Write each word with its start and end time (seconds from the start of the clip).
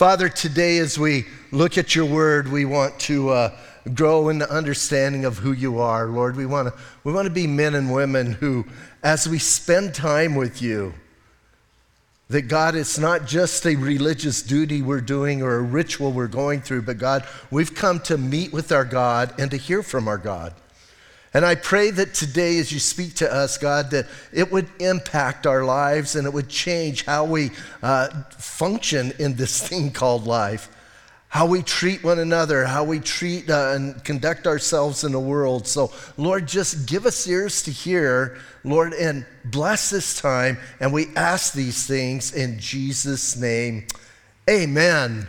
Father, 0.00 0.30
today 0.30 0.78
as 0.78 0.98
we 0.98 1.26
look 1.52 1.76
at 1.76 1.94
your 1.94 2.06
word, 2.06 2.50
we 2.50 2.64
want 2.64 2.98
to 3.00 3.28
uh, 3.28 3.56
grow 3.92 4.30
in 4.30 4.38
the 4.38 4.50
understanding 4.50 5.26
of 5.26 5.36
who 5.36 5.52
you 5.52 5.78
are, 5.78 6.06
Lord. 6.06 6.36
We 6.36 6.46
want 6.46 6.68
to 6.68 6.80
we 7.04 7.12
want 7.12 7.26
to 7.26 7.30
be 7.30 7.46
men 7.46 7.74
and 7.74 7.92
women 7.92 8.32
who, 8.32 8.64
as 9.02 9.28
we 9.28 9.38
spend 9.38 9.94
time 9.94 10.36
with 10.36 10.62
you, 10.62 10.94
that 12.30 12.48
God, 12.48 12.76
it's 12.76 12.98
not 12.98 13.26
just 13.26 13.66
a 13.66 13.76
religious 13.76 14.40
duty 14.40 14.80
we're 14.80 15.02
doing 15.02 15.42
or 15.42 15.56
a 15.56 15.62
ritual 15.62 16.12
we're 16.12 16.28
going 16.28 16.62
through, 16.62 16.80
but 16.80 16.96
God, 16.96 17.26
we've 17.50 17.74
come 17.74 18.00
to 18.04 18.16
meet 18.16 18.54
with 18.54 18.72
our 18.72 18.86
God 18.86 19.34
and 19.38 19.50
to 19.50 19.58
hear 19.58 19.82
from 19.82 20.08
our 20.08 20.16
God. 20.16 20.54
And 21.32 21.44
I 21.44 21.54
pray 21.54 21.90
that 21.92 22.14
today, 22.14 22.58
as 22.58 22.72
you 22.72 22.80
speak 22.80 23.14
to 23.16 23.32
us, 23.32 23.56
God, 23.56 23.90
that 23.92 24.06
it 24.32 24.50
would 24.50 24.68
impact 24.80 25.46
our 25.46 25.64
lives 25.64 26.16
and 26.16 26.26
it 26.26 26.32
would 26.32 26.48
change 26.48 27.04
how 27.04 27.24
we 27.24 27.50
uh, 27.82 28.08
function 28.30 29.12
in 29.18 29.36
this 29.36 29.66
thing 29.68 29.92
called 29.92 30.26
life 30.26 30.68
how 31.30 31.46
we 31.46 31.62
treat 31.62 32.02
one 32.02 32.18
another, 32.18 32.64
how 32.64 32.82
we 32.82 32.98
treat 32.98 33.48
uh, 33.48 33.70
and 33.76 34.02
conduct 34.02 34.48
ourselves 34.48 35.04
in 35.04 35.12
the 35.12 35.20
world. 35.20 35.64
So, 35.64 35.92
Lord, 36.16 36.48
just 36.48 36.88
give 36.88 37.06
us 37.06 37.24
ears 37.28 37.62
to 37.62 37.70
hear, 37.70 38.38
Lord, 38.64 38.92
and 38.94 39.24
bless 39.44 39.90
this 39.90 40.20
time. 40.20 40.58
And 40.80 40.92
we 40.92 41.06
ask 41.14 41.52
these 41.54 41.86
things 41.86 42.34
in 42.34 42.58
Jesus' 42.58 43.36
name. 43.36 43.86
Amen. 44.50 45.28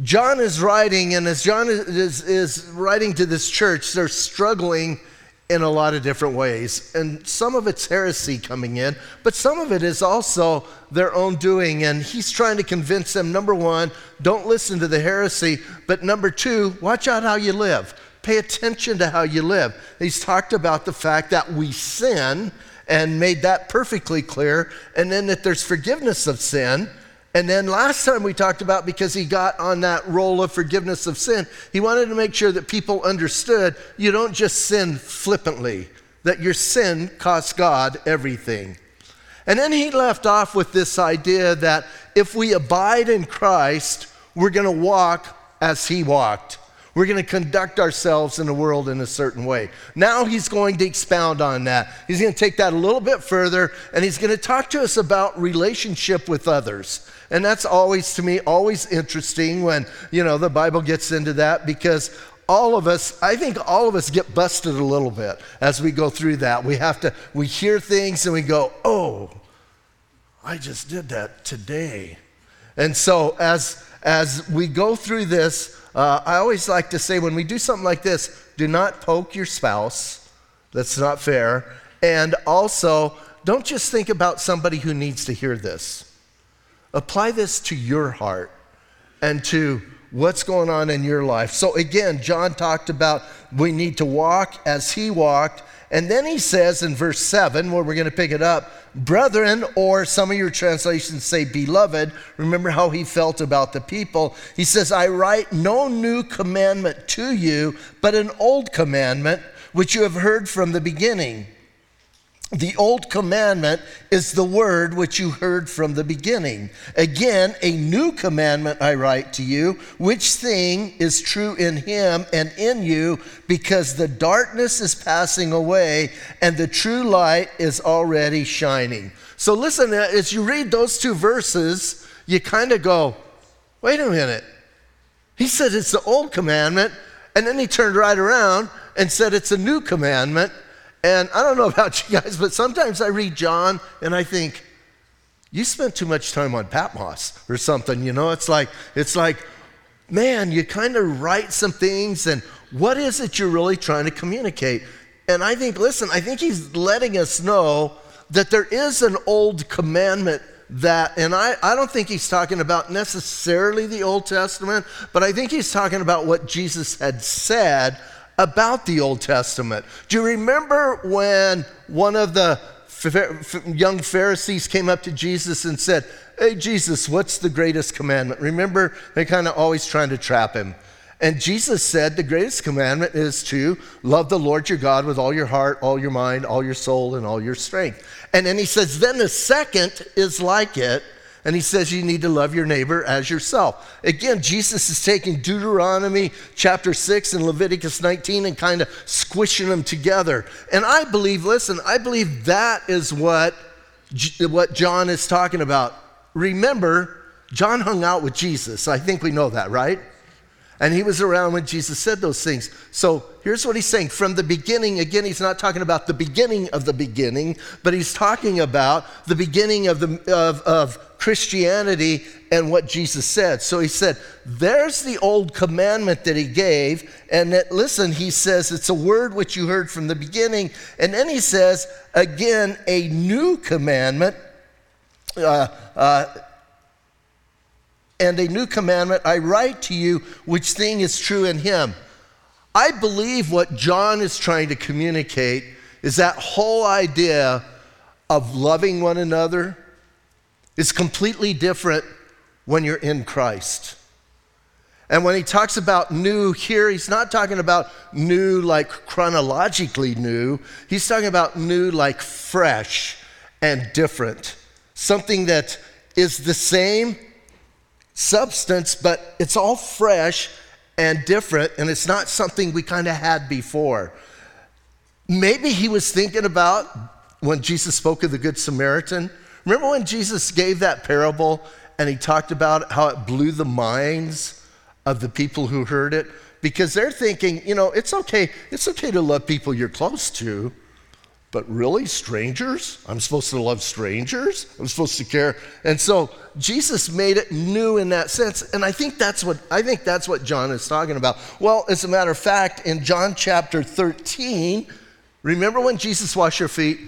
John 0.00 0.38
is 0.38 0.60
writing, 0.60 1.16
and 1.16 1.26
as 1.26 1.42
John 1.42 1.66
is, 1.68 2.22
is 2.22 2.64
writing 2.66 3.12
to 3.14 3.26
this 3.26 3.50
church, 3.50 3.94
they're 3.94 4.06
struggling 4.06 5.00
in 5.48 5.62
a 5.62 5.68
lot 5.68 5.94
of 5.94 6.02
different 6.02 6.34
ways. 6.34 6.92
And 6.94 7.24
some 7.26 7.54
of 7.54 7.66
it's 7.66 7.86
heresy 7.86 8.38
coming 8.38 8.78
in, 8.78 8.96
but 9.22 9.34
some 9.34 9.60
of 9.60 9.70
it 9.70 9.82
is 9.82 10.02
also 10.02 10.64
their 10.90 11.14
own 11.14 11.36
doing. 11.36 11.84
And 11.84 12.02
he's 12.02 12.30
trying 12.30 12.56
to 12.56 12.62
convince 12.64 13.12
them 13.12 13.30
number 13.30 13.54
one, 13.54 13.92
don't 14.22 14.46
listen 14.46 14.78
to 14.80 14.88
the 14.88 15.00
heresy, 15.00 15.58
but 15.86 16.02
number 16.02 16.30
two, 16.30 16.76
watch 16.80 17.06
out 17.06 17.22
how 17.22 17.36
you 17.36 17.52
live. 17.52 17.94
Pay 18.22 18.38
attention 18.38 18.98
to 18.98 19.10
how 19.10 19.22
you 19.22 19.42
live. 19.42 19.74
He's 20.00 20.18
talked 20.18 20.52
about 20.52 20.84
the 20.84 20.92
fact 20.92 21.30
that 21.30 21.52
we 21.52 21.70
sin 21.70 22.50
and 22.88 23.20
made 23.20 23.42
that 23.42 23.68
perfectly 23.68 24.22
clear, 24.22 24.70
and 24.96 25.10
then 25.10 25.26
that 25.26 25.42
there's 25.42 25.62
forgiveness 25.62 26.26
of 26.26 26.40
sin 26.40 26.88
and 27.36 27.46
then 27.46 27.66
last 27.66 28.06
time 28.06 28.22
we 28.22 28.32
talked 28.32 28.62
about 28.62 28.86
because 28.86 29.12
he 29.12 29.26
got 29.26 29.60
on 29.60 29.82
that 29.82 30.08
roll 30.08 30.42
of 30.42 30.52
forgiveness 30.52 31.06
of 31.06 31.18
sin, 31.18 31.46
he 31.70 31.80
wanted 31.80 32.08
to 32.08 32.14
make 32.14 32.34
sure 32.34 32.50
that 32.50 32.66
people 32.66 33.02
understood 33.02 33.76
you 33.98 34.10
don't 34.10 34.32
just 34.32 34.64
sin 34.64 34.96
flippantly, 34.96 35.86
that 36.22 36.40
your 36.40 36.54
sin 36.54 37.10
costs 37.18 37.52
God 37.52 37.98
everything. 38.06 38.78
And 39.46 39.58
then 39.58 39.70
he 39.70 39.90
left 39.90 40.24
off 40.24 40.54
with 40.54 40.72
this 40.72 40.98
idea 40.98 41.54
that 41.56 41.84
if 42.14 42.34
we 42.34 42.54
abide 42.54 43.10
in 43.10 43.26
Christ, 43.26 44.10
we're 44.34 44.48
going 44.48 44.64
to 44.64 44.82
walk 44.82 45.36
as 45.60 45.86
he 45.86 46.04
walked. 46.04 46.56
We're 46.94 47.04
going 47.04 47.22
to 47.22 47.22
conduct 47.22 47.78
ourselves 47.78 48.38
in 48.38 48.46
the 48.46 48.54
world 48.54 48.88
in 48.88 49.02
a 49.02 49.06
certain 49.06 49.44
way. 49.44 49.68
Now 49.94 50.24
he's 50.24 50.48
going 50.48 50.78
to 50.78 50.86
expound 50.86 51.42
on 51.42 51.64
that. 51.64 51.92
He's 52.08 52.18
going 52.18 52.32
to 52.32 52.38
take 52.38 52.56
that 52.56 52.72
a 52.72 52.76
little 52.76 53.02
bit 53.02 53.22
further 53.22 53.72
and 53.92 54.02
he's 54.02 54.16
going 54.16 54.30
to 54.30 54.38
talk 54.38 54.70
to 54.70 54.80
us 54.80 54.96
about 54.96 55.38
relationship 55.38 56.30
with 56.30 56.48
others. 56.48 57.06
And 57.30 57.44
that's 57.44 57.64
always, 57.64 58.14
to 58.14 58.22
me, 58.22 58.40
always 58.40 58.86
interesting 58.86 59.62
when, 59.62 59.86
you 60.10 60.22
know, 60.24 60.38
the 60.38 60.50
Bible 60.50 60.80
gets 60.80 61.12
into 61.12 61.32
that 61.34 61.66
because 61.66 62.16
all 62.48 62.76
of 62.76 62.86
us, 62.86 63.20
I 63.22 63.36
think 63.36 63.56
all 63.68 63.88
of 63.88 63.94
us 63.94 64.10
get 64.10 64.34
busted 64.34 64.74
a 64.74 64.84
little 64.84 65.10
bit 65.10 65.40
as 65.60 65.82
we 65.82 65.90
go 65.90 66.10
through 66.10 66.36
that. 66.38 66.64
We 66.64 66.76
have 66.76 67.00
to, 67.00 67.12
we 67.34 67.46
hear 67.46 67.80
things 67.80 68.26
and 68.26 68.32
we 68.32 68.42
go, 68.42 68.72
oh, 68.84 69.30
I 70.44 70.58
just 70.58 70.88
did 70.88 71.08
that 71.08 71.44
today. 71.44 72.18
And 72.76 72.96
so 72.96 73.36
as, 73.40 73.84
as 74.02 74.48
we 74.48 74.68
go 74.68 74.94
through 74.94 75.24
this, 75.24 75.80
uh, 75.94 76.22
I 76.24 76.36
always 76.36 76.68
like 76.68 76.90
to 76.90 76.98
say 76.98 77.18
when 77.18 77.34
we 77.34 77.42
do 77.42 77.58
something 77.58 77.84
like 77.84 78.02
this, 78.02 78.44
do 78.56 78.68
not 78.68 79.00
poke 79.00 79.34
your 79.34 79.46
spouse. 79.46 80.30
That's 80.72 80.98
not 80.98 81.20
fair. 81.20 81.72
And 82.02 82.36
also, 82.46 83.16
don't 83.44 83.64
just 83.64 83.90
think 83.90 84.08
about 84.08 84.40
somebody 84.40 84.76
who 84.76 84.94
needs 84.94 85.24
to 85.24 85.32
hear 85.32 85.56
this. 85.56 86.05
Apply 86.96 87.30
this 87.30 87.60
to 87.60 87.76
your 87.76 88.10
heart 88.10 88.50
and 89.20 89.44
to 89.44 89.82
what's 90.10 90.42
going 90.42 90.70
on 90.70 90.88
in 90.88 91.04
your 91.04 91.24
life. 91.24 91.50
So, 91.50 91.76
again, 91.76 92.22
John 92.22 92.54
talked 92.54 92.88
about 92.88 93.22
we 93.54 93.70
need 93.70 93.98
to 93.98 94.06
walk 94.06 94.62
as 94.64 94.92
he 94.92 95.10
walked. 95.10 95.62
And 95.90 96.10
then 96.10 96.24
he 96.24 96.38
says 96.38 96.82
in 96.82 96.94
verse 96.94 97.18
7, 97.20 97.70
where 97.70 97.84
we're 97.84 97.94
going 97.94 98.10
to 98.10 98.16
pick 98.16 98.30
it 98.30 98.40
up, 98.40 98.72
brethren, 98.94 99.62
or 99.76 100.06
some 100.06 100.30
of 100.30 100.38
your 100.38 100.48
translations 100.48 101.22
say 101.22 101.44
beloved, 101.44 102.12
remember 102.38 102.70
how 102.70 102.88
he 102.88 103.04
felt 103.04 103.42
about 103.42 103.74
the 103.74 103.80
people. 103.82 104.34
He 104.56 104.64
says, 104.64 104.90
I 104.90 105.08
write 105.08 105.52
no 105.52 105.88
new 105.88 106.22
commandment 106.22 107.06
to 107.08 107.34
you, 107.34 107.76
but 108.00 108.14
an 108.14 108.30
old 108.38 108.72
commandment 108.72 109.42
which 109.74 109.94
you 109.94 110.02
have 110.02 110.14
heard 110.14 110.48
from 110.48 110.72
the 110.72 110.80
beginning. 110.80 111.46
The 112.52 112.76
old 112.76 113.10
commandment 113.10 113.82
is 114.12 114.30
the 114.30 114.44
word 114.44 114.94
which 114.94 115.18
you 115.18 115.30
heard 115.30 115.68
from 115.68 115.94
the 115.94 116.04
beginning. 116.04 116.70
Again, 116.96 117.56
a 117.60 117.72
new 117.72 118.12
commandment 118.12 118.80
I 118.80 118.94
write 118.94 119.32
to 119.34 119.42
you, 119.42 119.80
which 119.98 120.30
thing 120.34 120.94
is 121.00 121.20
true 121.20 121.56
in 121.56 121.76
him 121.76 122.24
and 122.32 122.52
in 122.56 122.84
you, 122.84 123.18
because 123.48 123.96
the 123.96 124.06
darkness 124.06 124.80
is 124.80 124.94
passing 124.94 125.52
away 125.52 126.12
and 126.40 126.56
the 126.56 126.68
true 126.68 127.02
light 127.02 127.50
is 127.58 127.80
already 127.80 128.44
shining. 128.44 129.10
So, 129.36 129.52
listen, 129.54 129.92
uh, 129.92 130.06
as 130.12 130.32
you 130.32 130.44
read 130.44 130.70
those 130.70 130.98
two 130.98 131.14
verses, 131.14 132.06
you 132.26 132.38
kind 132.38 132.70
of 132.70 132.80
go, 132.80 133.16
wait 133.82 133.98
a 133.98 134.08
minute. 134.08 134.44
He 135.36 135.48
said 135.48 135.74
it's 135.74 135.90
the 135.90 136.00
old 136.02 136.30
commandment, 136.30 136.94
and 137.34 137.44
then 137.44 137.58
he 137.58 137.66
turned 137.66 137.96
right 137.96 138.16
around 138.16 138.70
and 138.96 139.10
said 139.10 139.34
it's 139.34 139.50
a 139.50 139.58
new 139.58 139.80
commandment. 139.80 140.52
And 141.06 141.30
I 141.32 141.44
don't 141.44 141.56
know 141.56 141.68
about 141.76 142.08
you 142.08 142.20
guys, 142.20 142.36
but 142.36 142.52
sometimes 142.52 143.00
I 143.00 143.08
read 143.08 143.36
John 143.36 143.80
and 144.02 144.14
I 144.14 144.24
think, 144.24 144.64
you 145.52 145.64
spent 145.64 145.94
too 145.94 146.06
much 146.06 146.32
time 146.32 146.54
on 146.54 146.66
Patmos 146.66 147.38
or 147.48 147.56
something, 147.56 148.02
you 148.02 148.12
know? 148.12 148.30
It's 148.30 148.48
like, 148.48 148.68
it's 148.96 149.14
like, 149.14 149.46
man, 150.10 150.50
you 150.50 150.64
kind 150.64 150.96
of 150.96 151.22
write 151.22 151.52
some 151.52 151.70
things 151.70 152.26
and 152.26 152.42
what 152.72 152.98
is 152.98 153.20
it 153.20 153.38
you're 153.38 153.48
really 153.48 153.76
trying 153.76 154.04
to 154.06 154.10
communicate? 154.10 154.82
And 155.28 155.42
I 155.44 155.54
think, 155.54 155.78
listen, 155.78 156.08
I 156.12 156.20
think 156.20 156.40
he's 156.40 156.74
letting 156.74 157.16
us 157.16 157.40
know 157.40 157.92
that 158.30 158.50
there 158.50 158.64
is 158.64 159.02
an 159.02 159.16
old 159.26 159.68
commandment 159.68 160.42
that, 160.68 161.16
and 161.16 161.32
I, 161.32 161.54
I 161.62 161.76
don't 161.76 161.90
think 161.90 162.08
he's 162.08 162.28
talking 162.28 162.60
about 162.60 162.90
necessarily 162.90 163.86
the 163.86 164.02
Old 164.02 164.26
Testament, 164.26 164.84
but 165.12 165.22
I 165.22 165.30
think 165.30 165.52
he's 165.52 165.70
talking 165.70 166.00
about 166.00 166.26
what 166.26 166.48
Jesus 166.48 166.98
had 166.98 167.22
said 167.22 167.96
about 168.38 168.86
the 168.86 169.00
Old 169.00 169.20
Testament. 169.20 169.84
Do 170.08 170.16
you 170.16 170.24
remember 170.24 171.00
when 171.04 171.64
one 171.86 172.16
of 172.16 172.34
the 172.34 172.60
young 173.66 173.98
Pharisees 173.98 174.66
came 174.66 174.88
up 174.88 175.02
to 175.02 175.12
Jesus 175.12 175.64
and 175.64 175.78
said, 175.78 176.04
Hey, 176.38 176.54
Jesus, 176.54 177.08
what's 177.08 177.38
the 177.38 177.48
greatest 177.48 177.94
commandment? 177.94 178.40
Remember, 178.40 178.94
they're 179.14 179.24
kind 179.24 179.48
of 179.48 179.56
always 179.56 179.86
trying 179.86 180.10
to 180.10 180.18
trap 180.18 180.54
him. 180.54 180.74
And 181.20 181.40
Jesus 181.40 181.82
said, 181.82 182.16
The 182.16 182.22
greatest 182.22 182.62
commandment 182.62 183.14
is 183.14 183.42
to 183.44 183.78
love 184.02 184.28
the 184.28 184.38
Lord 184.38 184.68
your 184.68 184.78
God 184.78 185.06
with 185.06 185.18
all 185.18 185.32
your 185.32 185.46
heart, 185.46 185.78
all 185.80 185.98
your 185.98 186.10
mind, 186.10 186.44
all 186.44 186.62
your 186.62 186.74
soul, 186.74 187.14
and 187.14 187.24
all 187.24 187.40
your 187.40 187.54
strength. 187.54 188.06
And 188.34 188.44
then 188.44 188.58
he 188.58 188.66
says, 188.66 188.98
Then 188.98 189.16
the 189.16 189.28
second 189.28 190.02
is 190.14 190.42
like 190.42 190.76
it 190.76 191.02
and 191.46 191.54
he 191.54 191.60
says 191.60 191.92
you 191.92 192.02
need 192.02 192.22
to 192.22 192.28
love 192.28 192.56
your 192.56 192.66
neighbor 192.66 193.04
as 193.04 193.30
yourself. 193.30 193.96
Again, 194.02 194.42
Jesus 194.42 194.90
is 194.90 195.04
taking 195.04 195.36
Deuteronomy 195.36 196.32
chapter 196.56 196.92
6 196.92 197.34
and 197.34 197.46
Leviticus 197.46 198.02
19 198.02 198.46
and 198.46 198.58
kind 198.58 198.82
of 198.82 198.88
squishing 199.04 199.68
them 199.68 199.84
together. 199.84 200.44
And 200.72 200.84
I 200.84 201.04
believe, 201.04 201.44
listen, 201.44 201.78
I 201.86 201.98
believe 201.98 202.46
that 202.46 202.82
is 202.88 203.12
what, 203.12 203.54
what 204.40 204.74
John 204.74 205.08
is 205.08 205.28
talking 205.28 205.60
about. 205.60 205.94
Remember, 206.34 207.22
John 207.52 207.80
hung 207.80 208.02
out 208.02 208.24
with 208.24 208.34
Jesus. 208.34 208.88
I 208.88 208.98
think 208.98 209.22
we 209.22 209.30
know 209.30 209.48
that, 209.50 209.70
right? 209.70 210.00
And 210.80 210.92
he 210.92 211.04
was 211.04 211.20
around 211.20 211.52
when 211.52 211.64
Jesus 211.64 212.00
said 212.00 212.18
those 212.18 212.42
things. 212.42 212.72
So 212.90 213.24
here's 213.46 213.64
what 213.64 213.76
he's 213.76 213.86
saying. 213.86 214.08
From 214.08 214.34
the 214.34 214.42
beginning, 214.42 214.98
again, 214.98 215.24
he's 215.24 215.40
not 215.40 215.56
talking 215.56 215.80
about 215.80 216.08
the 216.08 216.12
beginning 216.12 216.68
of 216.70 216.84
the 216.84 216.92
beginning, 216.92 217.56
but 217.84 217.94
he's 217.94 218.12
talking 218.12 218.58
about 218.58 219.04
the 219.26 219.36
beginning 219.36 219.86
of, 219.86 220.00
the, 220.00 220.20
of, 220.34 220.60
of 220.62 221.16
Christianity 221.18 222.24
and 222.50 222.72
what 222.72 222.88
Jesus 222.88 223.24
said. 223.24 223.62
So 223.62 223.78
he 223.78 223.86
said, 223.86 224.16
There's 224.44 225.04
the 225.04 225.18
old 225.18 225.54
commandment 225.54 226.24
that 226.24 226.34
he 226.34 226.48
gave. 226.48 227.24
And 227.30 227.52
that, 227.52 227.70
listen, 227.70 228.10
he 228.10 228.32
says, 228.32 228.72
It's 228.72 228.88
a 228.88 228.94
word 228.94 229.32
which 229.32 229.54
you 229.54 229.68
heard 229.68 229.92
from 229.92 230.08
the 230.08 230.16
beginning. 230.16 230.72
And 230.98 231.14
then 231.14 231.28
he 231.28 231.38
says, 231.38 231.86
Again, 232.14 232.76
a 232.88 233.06
new 233.06 233.58
commandment. 233.58 234.34
Uh, 235.36 235.68
uh, 235.94 236.34
and 238.18 238.40
a 238.40 238.48
new 238.48 238.66
commandment 238.66 239.22
I 239.24 239.38
write 239.38 239.82
to 239.82 239.94
you, 239.94 240.18
which 240.46 240.72
thing 240.72 240.98
is 240.98 241.20
true 241.20 241.44
in 241.44 241.58
him. 241.58 241.94
I 242.76 242.90
believe 242.90 243.50
what 243.50 243.74
John 243.74 244.20
is 244.20 244.36
trying 244.36 244.68
to 244.68 244.76
communicate 244.76 245.64
is 246.02 246.16
that 246.16 246.36
whole 246.36 246.84
idea 246.84 247.64
of 248.28 248.54
loving 248.54 249.00
one 249.00 249.16
another 249.16 249.78
is 250.76 250.92
completely 250.92 251.54
different 251.54 252.04
when 252.66 252.84
you're 252.84 252.96
in 252.96 253.24
Christ. 253.24 253.96
And 255.08 255.24
when 255.24 255.34
he 255.36 255.42
talks 255.42 255.78
about 255.78 256.10
new 256.10 256.52
here, 256.52 256.90
he's 256.90 257.08
not 257.08 257.32
talking 257.32 257.60
about 257.60 257.86
new 258.12 258.60
like 258.60 258.90
chronologically 258.90 260.14
new. 260.14 260.58
He's 260.86 261.08
talking 261.08 261.28
about 261.28 261.56
new 261.56 261.90
like 261.90 262.20
fresh 262.20 263.16
and 263.62 263.90
different. 263.94 264.54
Something 264.92 265.46
that 265.46 265.78
is 266.14 266.44
the 266.44 266.52
same 266.52 267.16
substance, 268.12 268.94
but 268.94 269.34
it's 269.38 269.56
all 269.56 269.76
fresh 269.76 270.50
and 270.98 271.24
different, 271.24 271.72
and 271.78 271.90
it's 271.90 272.06
not 272.06 272.28
something 272.28 272.72
we 272.72 272.82
kind 272.82 273.06
of 273.06 273.14
had 273.14 273.48
before. 273.48 274.12
Maybe 275.28 275.70
he 275.70 275.88
was 275.88 276.12
thinking 276.12 276.44
about 276.44 276.86
when 277.40 277.60
Jesus 277.60 277.94
spoke 277.94 278.22
of 278.22 278.30
the 278.30 278.38
Good 278.38 278.58
Samaritan. 278.58 279.30
Remember 279.64 279.90
when 279.90 280.04
Jesus 280.04 280.50
gave 280.50 280.78
that 280.80 281.04
parable 281.04 281.62
and 281.98 282.08
he 282.08 282.16
talked 282.16 282.50
about 282.50 282.92
how 282.92 283.08
it 283.08 283.26
blew 283.26 283.50
the 283.50 283.64
minds 283.64 284.64
of 285.04 285.20
the 285.20 285.28
people 285.28 285.66
who 285.66 285.84
heard 285.84 286.14
it? 286.14 286.26
Because 286.62 286.94
they're 286.94 287.12
thinking, 287.12 287.66
you 287.66 287.74
know, 287.74 287.90
it's 287.90 288.14
okay, 288.14 288.50
it's 288.70 288.88
okay 288.88 289.10
to 289.10 289.20
love 289.20 289.46
people 289.46 289.74
you're 289.74 289.88
close 289.88 290.30
to, 290.30 290.72
but 291.56 291.66
really, 291.70 292.04
strangers? 292.04 293.02
I'm 293.08 293.18
supposed 293.18 293.48
to 293.48 293.62
love 293.62 293.80
strangers? 293.80 294.66
I'm 294.78 294.86
supposed 294.86 295.16
to 295.16 295.24
care. 295.24 295.56
And 295.84 295.98
so 295.98 296.28
Jesus 296.58 297.10
made 297.10 297.38
it 297.38 297.50
new 297.50 297.96
in 297.96 298.10
that 298.10 298.28
sense. 298.28 298.74
And 298.74 298.84
I 298.84 298.92
think 298.92 299.16
that's 299.16 299.42
what 299.42 299.56
I 299.70 299.80
think 299.80 300.04
that's 300.04 300.28
what 300.28 300.44
John 300.44 300.70
is 300.70 300.86
talking 300.86 301.16
about. 301.16 301.38
Well, 301.58 301.86
as 301.88 302.04
a 302.04 302.08
matter 302.08 302.30
of 302.30 302.36
fact, 302.36 302.86
in 302.86 303.02
John 303.02 303.34
chapter 303.34 303.82
13, 303.82 304.86
remember 305.42 305.80
when 305.80 305.96
Jesus 305.96 306.36
washed 306.36 306.60
your 306.60 306.68
feet? 306.68 307.00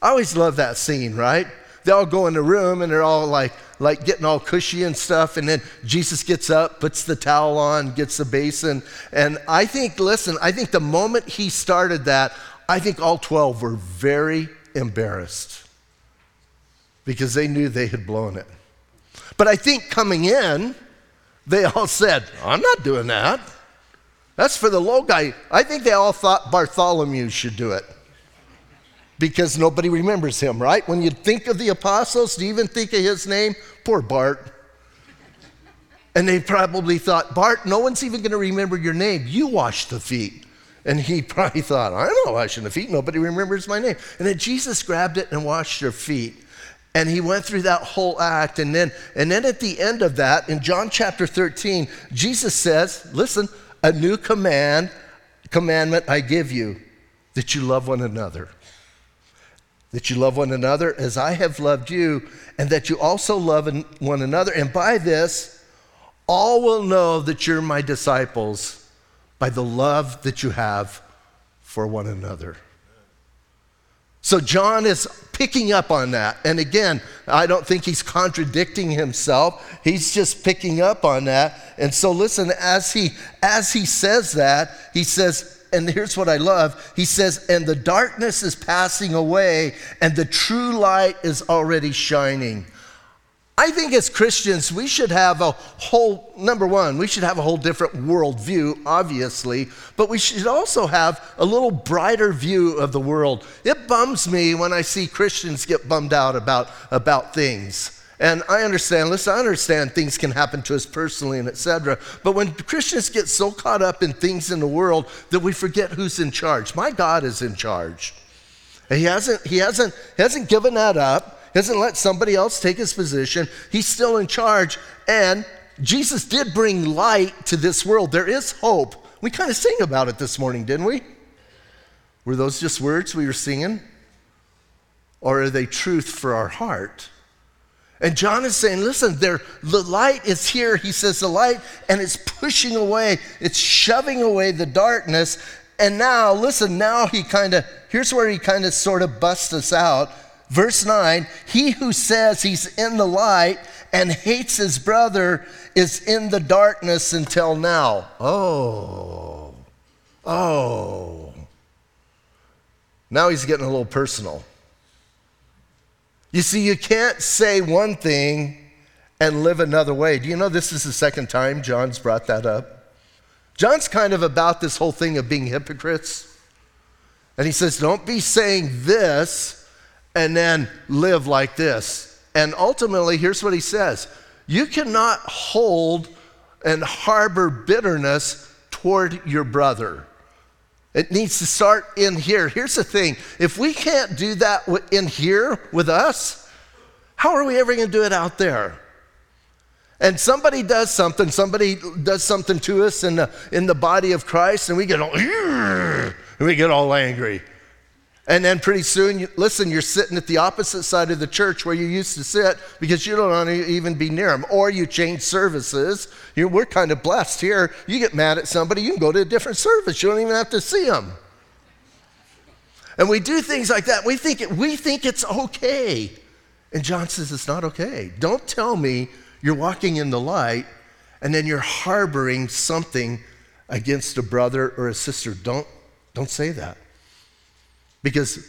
I 0.00 0.08
always 0.08 0.34
love 0.34 0.56
that 0.56 0.78
scene, 0.78 1.14
right? 1.14 1.46
They 1.84 1.92
all 1.92 2.06
go 2.06 2.26
in 2.26 2.32
the 2.32 2.42
room 2.42 2.80
and 2.80 2.90
they're 2.90 3.02
all 3.02 3.26
like, 3.26 3.52
like 3.78 4.06
getting 4.06 4.24
all 4.24 4.40
cushy 4.40 4.84
and 4.84 4.96
stuff. 4.96 5.36
And 5.36 5.46
then 5.46 5.60
Jesus 5.84 6.22
gets 6.22 6.48
up, 6.48 6.80
puts 6.80 7.04
the 7.04 7.16
towel 7.16 7.58
on, 7.58 7.92
gets 7.92 8.16
the 8.16 8.24
basin. 8.24 8.82
And 9.12 9.36
I 9.46 9.66
think, 9.66 9.98
listen, 9.98 10.36
I 10.40 10.52
think 10.52 10.70
the 10.70 10.80
moment 10.80 11.28
he 11.28 11.50
started 11.50 12.06
that, 12.06 12.32
I 12.70 12.78
think 12.78 13.00
all 13.00 13.18
12 13.18 13.62
were 13.62 13.74
very 13.74 14.48
embarrassed 14.76 15.66
because 17.04 17.34
they 17.34 17.48
knew 17.48 17.68
they 17.68 17.88
had 17.88 18.06
blown 18.06 18.36
it. 18.36 18.46
But 19.36 19.48
I 19.48 19.56
think 19.56 19.90
coming 19.90 20.26
in, 20.26 20.76
they 21.48 21.64
all 21.64 21.88
said, 21.88 22.22
I'm 22.44 22.60
not 22.60 22.84
doing 22.84 23.08
that. 23.08 23.40
That's 24.36 24.56
for 24.56 24.70
the 24.70 24.80
low 24.80 25.02
guy. 25.02 25.34
I 25.50 25.64
think 25.64 25.82
they 25.82 25.90
all 25.90 26.12
thought 26.12 26.52
Bartholomew 26.52 27.28
should 27.30 27.56
do 27.56 27.72
it 27.72 27.82
because 29.18 29.58
nobody 29.58 29.88
remembers 29.88 30.38
him, 30.38 30.62
right? 30.62 30.86
When 30.86 31.02
you 31.02 31.10
think 31.10 31.48
of 31.48 31.58
the 31.58 31.70
apostles, 31.70 32.36
do 32.36 32.44
you 32.44 32.52
even 32.52 32.68
think 32.68 32.92
of 32.92 33.00
his 33.00 33.26
name? 33.26 33.56
Poor 33.84 34.00
Bart. 34.00 34.52
And 36.14 36.28
they 36.28 36.38
probably 36.38 36.98
thought, 36.98 37.34
Bart, 37.34 37.66
no 37.66 37.80
one's 37.80 38.04
even 38.04 38.22
going 38.22 38.30
to 38.30 38.38
remember 38.38 38.76
your 38.76 38.94
name. 38.94 39.24
You 39.26 39.48
washed 39.48 39.90
the 39.90 39.98
feet. 39.98 40.46
And 40.84 41.00
he 41.00 41.22
probably 41.22 41.60
thought, 41.60 41.92
I'm 41.92 42.12
not 42.24 42.34
washing 42.34 42.64
the 42.64 42.70
feet. 42.70 42.90
Nobody 42.90 43.18
remembers 43.18 43.68
my 43.68 43.78
name. 43.78 43.96
And 44.18 44.26
then 44.26 44.38
Jesus 44.38 44.82
grabbed 44.82 45.18
it 45.18 45.30
and 45.30 45.44
washed 45.44 45.80
their 45.80 45.92
feet. 45.92 46.34
And 46.94 47.08
he 47.08 47.20
went 47.20 47.44
through 47.44 47.62
that 47.62 47.82
whole 47.82 48.20
act. 48.20 48.58
And 48.58 48.74
then, 48.74 48.92
and 49.14 49.30
then 49.30 49.44
at 49.44 49.60
the 49.60 49.80
end 49.80 50.02
of 50.02 50.16
that, 50.16 50.48
in 50.48 50.60
John 50.60 50.90
chapter 50.90 51.26
13, 51.26 51.88
Jesus 52.12 52.54
says, 52.54 53.08
Listen, 53.12 53.48
a 53.82 53.92
new 53.92 54.16
command, 54.16 54.90
commandment 55.50 56.06
I 56.08 56.20
give 56.20 56.50
you, 56.50 56.80
that 57.34 57.54
you 57.54 57.62
love 57.62 57.86
one 57.86 58.00
another. 58.00 58.48
That 59.92 60.10
you 60.10 60.16
love 60.16 60.36
one 60.36 60.52
another 60.52 60.94
as 60.98 61.16
I 61.16 61.32
have 61.32 61.60
loved 61.60 61.90
you, 61.90 62.28
and 62.58 62.70
that 62.70 62.88
you 62.88 62.98
also 62.98 63.36
love 63.36 63.68
one 64.00 64.22
another. 64.22 64.52
And 64.52 64.72
by 64.72 64.98
this, 64.98 65.64
all 66.26 66.62
will 66.62 66.82
know 66.82 67.20
that 67.20 67.46
you're 67.46 67.62
my 67.62 67.82
disciples 67.82 68.80
by 69.40 69.50
the 69.50 69.64
love 69.64 70.22
that 70.22 70.44
you 70.44 70.50
have 70.50 71.02
for 71.60 71.88
one 71.88 72.06
another. 72.06 72.56
So 74.22 74.38
John 74.38 74.84
is 74.84 75.08
picking 75.32 75.72
up 75.72 75.90
on 75.90 76.10
that. 76.10 76.36
And 76.44 76.60
again, 76.60 77.00
I 77.26 77.46
don't 77.46 77.66
think 77.66 77.84
he's 77.84 78.02
contradicting 78.02 78.90
himself. 78.90 79.80
He's 79.82 80.12
just 80.12 80.44
picking 80.44 80.82
up 80.82 81.04
on 81.04 81.24
that. 81.24 81.58
And 81.78 81.92
so 81.92 82.12
listen, 82.12 82.52
as 82.60 82.92
he 82.92 83.10
as 83.42 83.72
he 83.72 83.86
says 83.86 84.32
that, 84.32 84.70
he 84.92 85.02
says 85.02 85.56
and 85.72 85.88
here's 85.88 86.16
what 86.16 86.28
I 86.28 86.36
love. 86.36 86.92
He 86.96 87.04
says, 87.04 87.46
"And 87.48 87.64
the 87.64 87.76
darkness 87.76 88.42
is 88.42 88.54
passing 88.54 89.14
away 89.14 89.76
and 90.00 90.14
the 90.14 90.24
true 90.24 90.72
light 90.72 91.16
is 91.22 91.42
already 91.48 91.92
shining." 91.92 92.66
I 93.60 93.70
think 93.72 93.92
as 93.92 94.08
Christians, 94.08 94.72
we 94.72 94.86
should 94.86 95.10
have 95.10 95.42
a 95.42 95.52
whole, 95.52 96.32
number 96.34 96.66
one, 96.66 96.96
we 96.96 97.06
should 97.06 97.24
have 97.24 97.36
a 97.36 97.42
whole 97.42 97.58
different 97.58 97.92
worldview, 97.92 98.80
obviously, 98.86 99.68
but 99.98 100.08
we 100.08 100.18
should 100.18 100.46
also 100.46 100.86
have 100.86 101.34
a 101.36 101.44
little 101.44 101.70
brighter 101.70 102.32
view 102.32 102.78
of 102.78 102.92
the 102.92 103.00
world. 103.00 103.46
It 103.62 103.86
bums 103.86 104.26
me 104.26 104.54
when 104.54 104.72
I 104.72 104.80
see 104.80 105.06
Christians 105.06 105.66
get 105.66 105.86
bummed 105.86 106.14
out 106.14 106.36
about, 106.36 106.70
about 106.90 107.34
things. 107.34 108.02
And 108.18 108.42
I 108.48 108.62
understand, 108.62 109.10
listen, 109.10 109.34
I 109.34 109.40
understand 109.40 109.92
things 109.92 110.16
can 110.16 110.30
happen 110.30 110.62
to 110.62 110.74
us 110.74 110.86
personally 110.86 111.38
and 111.38 111.46
etc. 111.46 111.98
But 112.24 112.32
when 112.32 112.54
Christians 112.54 113.10
get 113.10 113.28
so 113.28 113.50
caught 113.50 113.82
up 113.82 114.02
in 114.02 114.14
things 114.14 114.50
in 114.50 114.60
the 114.60 114.66
world 114.66 115.06
that 115.28 115.40
we 115.40 115.52
forget 115.52 115.90
who's 115.90 116.18
in 116.18 116.30
charge. 116.30 116.74
My 116.74 116.90
God 116.90 117.24
is 117.24 117.42
in 117.42 117.54
charge. 117.54 118.14
He 118.88 119.04
hasn't, 119.04 119.46
he 119.46 119.58
hasn't, 119.58 119.92
he 120.16 120.22
hasn't 120.22 120.48
given 120.48 120.72
that 120.74 120.96
up. 120.96 121.39
He 121.52 121.58
doesn't 121.58 121.78
let 121.78 121.96
somebody 121.96 122.34
else 122.34 122.60
take 122.60 122.76
his 122.76 122.92
position. 122.92 123.48
He's 123.72 123.86
still 123.86 124.18
in 124.18 124.26
charge. 124.26 124.78
And 125.08 125.44
Jesus 125.82 126.24
did 126.24 126.54
bring 126.54 126.84
light 126.84 127.46
to 127.46 127.56
this 127.56 127.84
world. 127.84 128.12
There 128.12 128.28
is 128.28 128.52
hope. 128.52 128.94
We 129.20 129.30
kind 129.30 129.50
of 129.50 129.56
sing 129.56 129.76
about 129.80 130.08
it 130.08 130.18
this 130.18 130.38
morning, 130.38 130.64
didn't 130.64 130.86
we? 130.86 131.02
Were 132.24 132.36
those 132.36 132.60
just 132.60 132.80
words 132.80 133.14
we 133.14 133.26
were 133.26 133.32
singing? 133.32 133.80
Or 135.20 135.42
are 135.42 135.50
they 135.50 135.66
truth 135.66 136.08
for 136.08 136.34
our 136.34 136.48
heart? 136.48 137.10
And 138.00 138.16
John 138.16 138.44
is 138.44 138.56
saying, 138.56 138.80
listen, 138.80 139.16
there, 139.16 139.40
the 139.62 139.82
light 139.82 140.24
is 140.24 140.48
here. 140.48 140.76
He 140.76 140.92
says 140.92 141.20
the 141.20 141.28
light, 141.28 141.60
and 141.88 142.00
it's 142.00 142.16
pushing 142.16 142.76
away, 142.76 143.18
it's 143.40 143.58
shoving 143.58 144.22
away 144.22 144.52
the 144.52 144.64
darkness. 144.64 145.36
And 145.78 145.98
now, 145.98 146.32
listen, 146.32 146.78
now 146.78 147.06
he 147.06 147.22
kind 147.22 147.52
of, 147.52 147.64
here's 147.90 148.14
where 148.14 148.28
he 148.28 148.38
kind 148.38 148.64
of 148.64 148.72
sort 148.72 149.02
of 149.02 149.20
busts 149.20 149.52
us 149.52 149.72
out. 149.72 150.10
Verse 150.50 150.84
9 150.84 151.26
He 151.46 151.70
who 151.70 151.92
says 151.92 152.42
he's 152.42 152.76
in 152.76 152.96
the 152.96 153.06
light 153.06 153.58
and 153.92 154.10
hates 154.10 154.56
his 154.56 154.78
brother 154.78 155.46
is 155.74 156.02
in 156.06 156.28
the 156.28 156.40
darkness 156.40 157.12
until 157.12 157.56
now. 157.56 158.08
Oh, 158.20 159.54
oh. 160.26 161.32
Now 163.08 163.28
he's 163.28 163.44
getting 163.44 163.64
a 163.64 163.68
little 163.68 163.84
personal. 163.84 164.44
You 166.32 166.42
see, 166.42 166.60
you 166.60 166.76
can't 166.76 167.20
say 167.20 167.60
one 167.60 167.96
thing 167.96 168.58
and 169.20 169.42
live 169.42 169.58
another 169.58 169.92
way. 169.92 170.18
Do 170.20 170.28
you 170.28 170.36
know 170.36 170.48
this 170.48 170.72
is 170.72 170.84
the 170.84 170.92
second 170.92 171.28
time 171.28 171.62
John's 171.62 171.98
brought 171.98 172.26
that 172.28 172.46
up? 172.46 172.92
John's 173.56 173.88
kind 173.88 174.12
of 174.12 174.22
about 174.22 174.60
this 174.60 174.76
whole 174.76 174.92
thing 174.92 175.18
of 175.18 175.28
being 175.28 175.46
hypocrites. 175.46 176.38
And 177.36 177.46
he 177.46 177.52
says, 177.52 177.78
Don't 177.78 178.06
be 178.06 178.20
saying 178.20 178.70
this 178.72 179.59
and 180.14 180.36
then 180.36 180.68
live 180.88 181.26
like 181.26 181.56
this. 181.56 182.22
And 182.34 182.54
ultimately, 182.54 183.16
here's 183.16 183.42
what 183.42 183.52
he 183.52 183.60
says 183.60 184.08
you 184.46 184.66
cannot 184.66 185.20
hold 185.20 186.08
and 186.64 186.82
harbor 186.82 187.50
bitterness 187.50 188.52
toward 188.70 189.24
your 189.26 189.44
brother. 189.44 190.06
It 190.92 191.12
needs 191.12 191.38
to 191.38 191.46
start 191.46 191.84
in 191.96 192.16
here. 192.16 192.48
Here's 192.48 192.74
the 192.74 192.84
thing 192.84 193.16
if 193.38 193.58
we 193.58 193.72
can't 193.72 194.16
do 194.16 194.34
that 194.36 194.68
in 194.90 195.06
here 195.06 195.68
with 195.72 195.88
us, 195.88 196.50
how 197.16 197.34
are 197.34 197.44
we 197.44 197.58
ever 197.60 197.74
going 197.74 197.86
to 197.86 197.92
do 197.92 198.04
it 198.04 198.12
out 198.12 198.38
there? 198.38 198.80
And 200.00 200.18
somebody 200.18 200.62
does 200.62 200.90
something, 200.90 201.30
somebody 201.30 201.76
does 202.02 202.24
something 202.24 202.58
to 202.60 202.84
us 202.84 203.04
in 203.04 203.16
the, 203.16 203.30
in 203.52 203.66
the 203.66 203.74
body 203.74 204.12
of 204.12 204.24
Christ, 204.24 204.70
and 204.70 204.78
we 204.78 204.86
get 204.86 205.00
all, 205.00 205.14
and 205.14 206.14
we 206.40 206.56
get 206.56 206.70
all 206.70 206.94
angry. 206.94 207.42
And 208.28 208.44
then 208.44 208.60
pretty 208.60 208.82
soon, 208.82 209.26
listen, 209.36 209.70
you're 209.70 209.80
sitting 209.80 210.16
at 210.16 210.26
the 210.26 210.36
opposite 210.36 210.84
side 210.84 211.10
of 211.10 211.18
the 211.18 211.26
church 211.26 211.64
where 211.64 211.74
you 211.74 211.86
used 211.86 212.16
to 212.16 212.24
sit 212.24 212.58
because 212.78 213.06
you 213.06 213.16
don't 213.16 213.30
want 213.30 213.48
to 213.48 213.66
even 213.66 213.94
be 213.94 214.10
near 214.10 214.28
them. 214.28 214.44
Or 214.50 214.70
you 214.70 214.86
change 214.86 215.22
services. 215.22 216.08
You 216.36 216.46
we're 216.46 216.66
kind 216.66 216.92
of 216.92 217.02
blessed 217.02 217.40
here. 217.40 217.74
You 217.86 217.98
get 217.98 218.14
mad 218.14 218.38
at 218.38 218.46
somebody, 218.46 218.82
you 218.82 218.90
can 218.90 219.00
go 219.00 219.10
to 219.10 219.20
a 219.20 219.24
different 219.24 219.58
service. 219.58 220.02
You 220.02 220.10
don't 220.10 220.20
even 220.20 220.34
have 220.34 220.50
to 220.50 220.60
see 220.60 220.84
them. 220.84 221.12
And 222.98 223.08
we 223.08 223.18
do 223.18 223.40
things 223.40 223.70
like 223.70 223.86
that. 223.86 224.04
We 224.04 224.16
think, 224.16 224.42
it, 224.42 224.52
we 224.52 224.76
think 224.76 225.06
it's 225.06 225.24
okay. 225.24 226.12
And 226.72 226.84
John 226.84 227.08
says 227.08 227.32
it's 227.32 227.48
not 227.48 227.64
okay. 227.64 228.12
Don't 228.18 228.46
tell 228.46 228.76
me 228.76 229.08
you're 229.42 229.54
walking 229.54 229.96
in 229.96 230.10
the 230.10 230.20
light 230.20 230.66
and 231.22 231.34
then 231.34 231.46
you're 231.46 231.58
harboring 231.58 232.48
something 232.48 233.20
against 233.68 234.18
a 234.18 234.22
brother 234.22 234.74
or 234.76 234.88
a 234.88 234.94
sister. 234.94 235.32
Don't, 235.34 235.66
don't 236.14 236.28
say 236.28 236.50
that. 236.50 236.76
Because 238.02 238.46